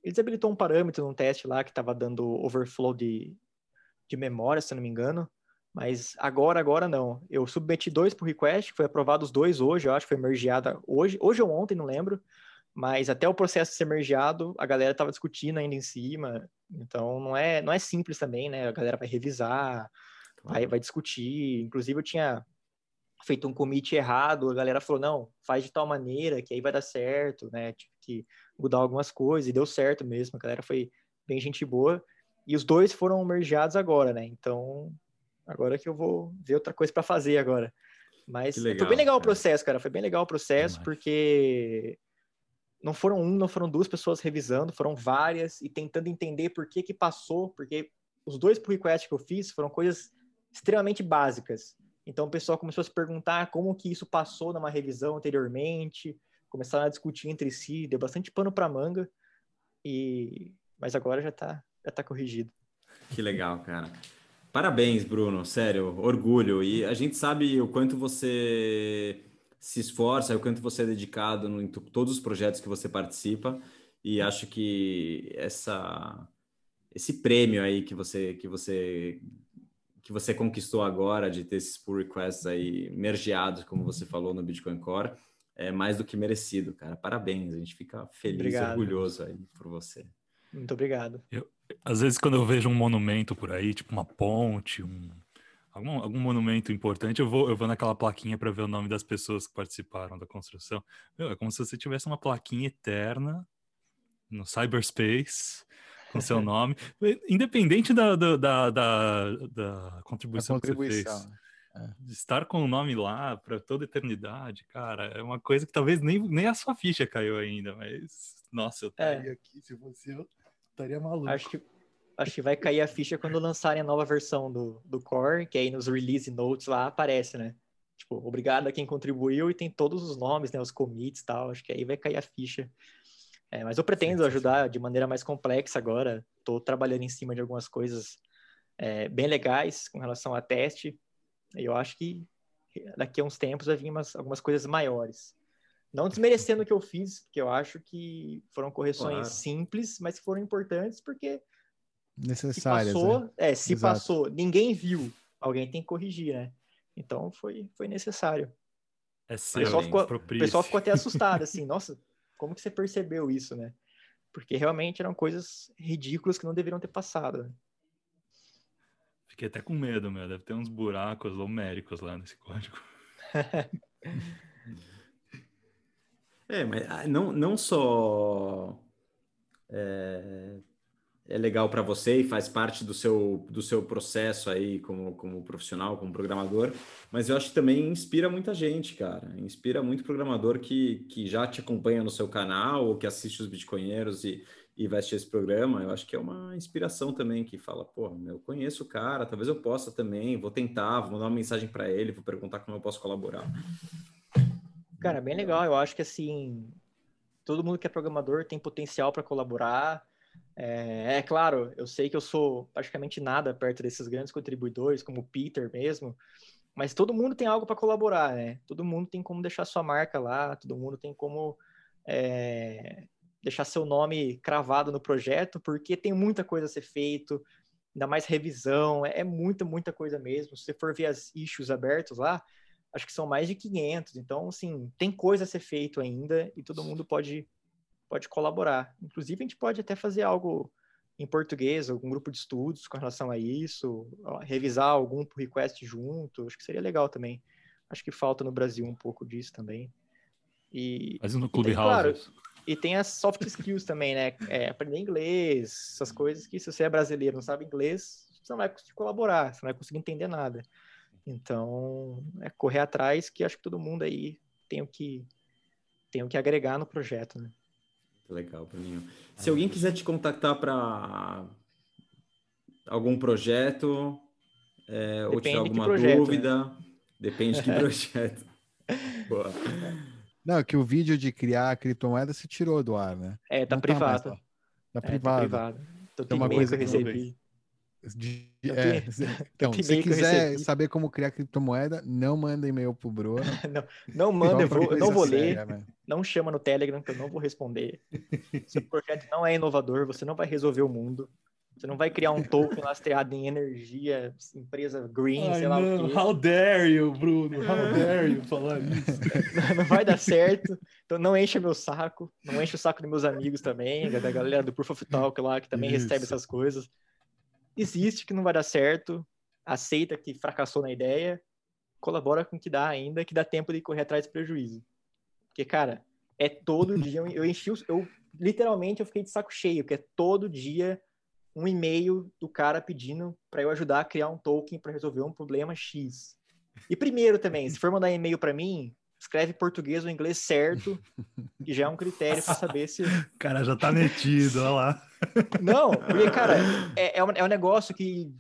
[0.03, 3.37] Ele desabilitou um parâmetro num teste lá que estava dando overflow de,
[4.09, 5.29] de memória, se não me engano.
[5.74, 7.22] Mas agora, agora não.
[7.30, 10.80] Eu submeti dois por request, foi aprovado os dois hoje, eu acho que foi mergeada
[10.86, 12.22] hoje, hoje ou ontem, não lembro.
[12.74, 16.49] Mas até o processo ser mergeado, a galera estava discutindo ainda em cima.
[16.69, 18.67] Então não é, não é simples também, né?
[18.67, 19.89] A galera vai revisar,
[20.43, 21.63] vai, vai discutir.
[21.63, 22.45] Inclusive eu tinha
[23.24, 26.72] feito um commit errado, a galera falou, não, faz de tal maneira que aí vai
[26.72, 27.74] dar certo, né?
[27.74, 28.26] Tive que
[28.57, 30.38] mudar algumas coisas e deu certo mesmo.
[30.38, 30.91] A galera foi
[31.28, 32.03] bem gente boa.
[32.47, 34.26] E os dois foram mergeados agora, né?
[34.26, 34.93] Então,
[35.52, 37.74] agora que eu vou ver outra coisa para fazer agora.
[38.28, 39.20] Mas legal, foi bem legal cara.
[39.20, 39.80] o processo, cara.
[39.80, 41.97] Foi bem legal o processo, porque
[42.84, 46.82] não foram um, não foram duas pessoas revisando, foram várias e tentando entender por que
[46.82, 47.91] que passou, porque
[48.26, 50.12] os dois pull requests que eu fiz foram coisas
[50.52, 51.76] extremamente básicas.
[52.06, 56.18] Então o pessoal começou a se perguntar como que isso passou numa revisão anteriormente,
[56.49, 59.10] começaram a discutir entre si, deu bastante pano para manga.
[59.86, 62.52] E mas agora já tá já tá corrigido.
[63.10, 63.91] Que legal, cara.
[64.52, 66.62] Parabéns, Bruno, sério, orgulho.
[66.62, 69.22] E a gente sabe o quanto você
[69.60, 73.62] se esforça, o quanto você é dedicado em todos os projetos que você participa.
[74.04, 76.28] E acho que essa
[76.93, 79.22] esse prêmio aí que você que você
[80.04, 84.43] que você conquistou agora de ter esses pull requests aí mergeados, como você falou no
[84.43, 85.12] Bitcoin Core,
[85.56, 86.95] é mais do que merecido, cara.
[86.95, 88.72] Parabéns, a gente fica feliz, obrigado.
[88.72, 90.06] orgulhoso aí por você.
[90.54, 91.22] Muito obrigado.
[91.32, 91.49] Eu,
[91.84, 95.10] às vezes quando eu vejo um monumento por aí, tipo uma ponte, um
[95.72, 99.04] algum, algum monumento importante, eu vou, eu vou naquela plaquinha para ver o nome das
[99.04, 100.84] pessoas que participaram da construção.
[101.18, 103.47] Meu, é como se você tivesse uma plaquinha eterna
[104.30, 105.66] no cyberspace
[106.12, 106.76] com seu nome,
[107.28, 111.41] independente da, da, da, da, da contribuição, contribuição, que você fez.
[111.74, 111.89] É.
[112.10, 116.20] Estar com o nome lá para toda eternidade, cara, é uma coisa que talvez nem,
[116.20, 119.34] nem a sua ficha caiu ainda, mas nossa, eu estaria é.
[119.34, 120.28] aqui, se fosse eu,
[120.72, 121.30] estaria maluco.
[121.30, 121.61] Acho que
[122.22, 125.57] Acho que vai cair a ficha quando lançarem a nova versão do, do Core, que
[125.57, 127.55] aí nos release notes lá aparece, né?
[127.97, 130.59] Tipo, obrigado a quem contribuiu e tem todos os nomes, né?
[130.59, 131.49] Os commits e tal.
[131.49, 132.69] Acho que aí vai cair a ficha.
[133.49, 136.24] É, mas eu pretendo ajudar de maneira mais complexa agora.
[136.38, 138.17] Estou trabalhando em cima de algumas coisas
[138.78, 140.97] é, bem legais com relação a teste.
[141.55, 142.24] Eu acho que
[142.95, 145.36] daqui a uns tempos vai vir umas, algumas coisas maiores.
[145.93, 149.25] Não desmerecendo o que eu fiz, porque eu acho que foram correções claro.
[149.25, 151.41] simples, mas que foram importantes, porque
[152.17, 152.87] necessárias.
[152.87, 153.93] Se passou, é, é se Exato.
[153.93, 156.53] passou, ninguém viu, alguém tem que corrigir, né?
[156.95, 158.51] Então foi, foi necessário.
[159.27, 161.99] É seu, o pessoal, ficou, o pessoal ficou até assustado, assim, nossa,
[162.37, 163.73] como que você percebeu isso, né?
[164.33, 167.43] Porque realmente eram coisas ridículas que não deveriam ter passado.
[167.43, 167.53] Né?
[169.27, 170.27] Fiquei até com medo, meu.
[170.27, 172.77] Deve ter uns buracos homéricos lá nesse código.
[176.52, 178.78] é, mas ah, não, não só
[179.70, 180.58] é,
[181.30, 185.43] é legal para você e faz parte do seu, do seu processo aí como, como
[185.43, 186.74] profissional, como programador,
[187.10, 189.34] mas eu acho que também inspira muita gente, cara.
[189.38, 193.47] Inspira muito programador que, que já te acompanha no seu canal ou que assiste os
[193.47, 194.43] Bitcoinheiros e,
[194.76, 195.82] e vai assistir esse programa.
[195.82, 199.47] Eu acho que é uma inspiração também que fala, pô, eu conheço o cara, talvez
[199.47, 202.82] eu possa também, vou tentar, vou mandar uma mensagem para ele, vou perguntar como eu
[202.82, 203.49] posso colaborar.
[205.02, 205.66] Cara, bem legal.
[205.66, 206.72] Eu acho que assim,
[207.43, 210.06] todo mundo que é programador tem potencial para colaborar
[210.56, 215.22] é, é, claro, eu sei que eu sou praticamente nada perto desses grandes contribuidores, como
[215.22, 216.16] o Peter mesmo,
[216.76, 218.60] mas todo mundo tem algo para colaborar, né?
[218.68, 221.58] Todo mundo tem como deixar sua marca lá, todo mundo tem como
[222.06, 223.08] é,
[223.43, 227.41] deixar seu nome cravado no projeto, porque tem muita coisa a ser feito,
[227.95, 230.56] ainda mais revisão, é, é muita, muita coisa mesmo.
[230.56, 232.43] Se você for ver as issues abertos lá,
[232.93, 236.63] acho que são mais de 500, então, assim, tem coisa a ser feito ainda e
[236.63, 237.47] todo mundo pode
[238.09, 238.93] pode colaborar.
[239.01, 240.69] Inclusive, a gente pode até fazer algo
[241.17, 244.05] em português, algum grupo de estudos com relação a isso,
[244.41, 247.41] revisar algum request junto, acho que seria legal também.
[247.89, 249.93] Acho que falta no Brasil um pouco disso também.
[250.73, 251.75] E, Mas no Clubhouse.
[251.75, 254.35] Claro, e tem as soft skills também, né?
[254.49, 258.57] É, aprender inglês, essas coisas que se você é brasileiro não sabe inglês, você não
[258.57, 260.61] vai conseguir colaborar, você não vai conseguir entender nada.
[261.26, 265.26] Então, é correr atrás que acho que todo mundo aí tem o que,
[266.09, 267.51] tem o que agregar no projeto, né?
[268.30, 269.07] Legal, Bruninho.
[269.36, 271.45] Se alguém quiser te contactar para
[272.88, 274.19] algum projeto
[274.88, 276.78] é, ou tiver alguma projeto, dúvida, né?
[277.19, 278.45] depende de projeto.
[279.28, 279.51] Boa.
[280.43, 283.38] Não, é que o vídeo de criar a criptomoeda se tirou do ar, né?
[283.49, 284.24] É, tá Não privado.
[284.24, 284.45] Tá, mais, tá.
[284.93, 285.45] tá privado.
[285.45, 285.88] É, tá privado.
[286.13, 287.38] Então, tem uma coisa que eu recebi.
[288.04, 289.04] De, é,
[289.56, 293.43] então, se quiser saber como criar criptomoeda, não manda e-mail pro Bruno.
[293.72, 295.68] não, não manda, eu, vou, não vou séria, ler.
[295.68, 295.84] Né?
[296.08, 298.02] Não chama no Telegram que eu não vou responder.
[298.66, 301.30] Seu projeto não é inovador, você não vai resolver o mundo.
[301.78, 306.06] Você não vai criar um token lastreado em energia, empresa green, Ai, sei lá não.
[306.06, 306.18] o quê.
[306.18, 307.58] How dare you, Bruno?
[307.60, 309.20] How dare you falar isso?
[309.76, 310.78] não vai dar certo.
[311.06, 312.32] Então não enche meu saco.
[312.45, 315.62] Não enche o saco dos meus amigos também, da galera do Proof of Talk lá,
[315.62, 316.04] que também isso.
[316.04, 316.89] recebe essas coisas.
[317.76, 319.26] Existe que não vai dar certo.
[319.65, 321.41] Aceita que fracassou na ideia.
[321.99, 324.84] Colabora com o que dá ainda, que dá tempo de correr atrás do prejuízo.
[325.47, 326.03] Porque, cara,
[326.38, 327.22] é todo dia.
[327.32, 328.07] Eu enchi, eu
[328.39, 331.01] literalmente eu fiquei de saco cheio, que é todo dia
[331.55, 335.34] um e-mail do cara pedindo para eu ajudar a criar um token para resolver um
[335.34, 336.36] problema X.
[336.89, 340.99] E primeiro também, se for mandar e-mail para mim, escreve português ou inglês certo,
[341.63, 343.03] que já é um critério para saber se.
[343.03, 345.07] O cara já tá metido, olha lá.
[345.61, 346.55] Não, porque, cara,
[346.95, 348.34] é, é, um, é um negócio que,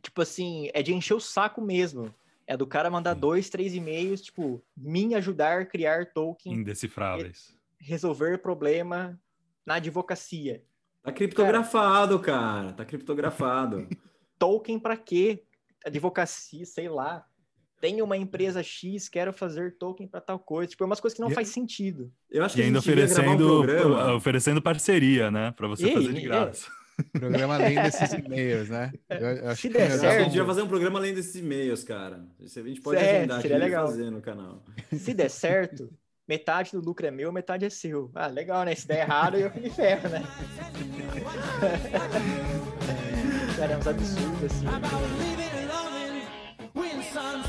[0.00, 2.12] tipo assim, é de encher o saco mesmo.
[2.46, 6.54] É do cara mandar dois, três e-mails, tipo, me ajudar a criar token.
[6.54, 7.54] Indecifráveis.
[7.78, 9.20] Resolver problema
[9.64, 10.64] na advocacia.
[11.02, 12.40] Tá criptografado, cara.
[12.40, 12.72] cara.
[12.72, 13.88] Tá criptografado.
[14.38, 15.44] Token para quê?
[15.84, 17.26] Advocacia, sei lá.
[17.82, 20.70] Tem uma empresa X, quero fazer token para tal coisa.
[20.70, 22.12] Tipo, é umas coisas que não e, faz sentido.
[22.30, 25.50] Eu acho que e ainda oferecendo, um oferecendo parceria, né?
[25.50, 26.68] Para você e, fazer de graça.
[26.68, 26.70] É.
[27.18, 28.92] Programa além desses e-mails, né?
[29.10, 30.20] Eu, Se der certo...
[30.20, 32.24] A gente vai fazer um programa além desses e-mails, cara.
[32.38, 33.88] A gente pode é, agendar seria legal.
[33.88, 34.64] fazer no canal.
[34.92, 35.92] Se der certo,
[36.28, 38.12] metade do lucro é meu, metade é seu.
[38.14, 38.76] Ah, legal, né?
[38.76, 40.22] Se der errado, eu me ferro, né?
[43.56, 44.66] Cara, é uns absurdos assim.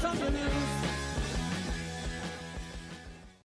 [0.04, 0.83] São Domingos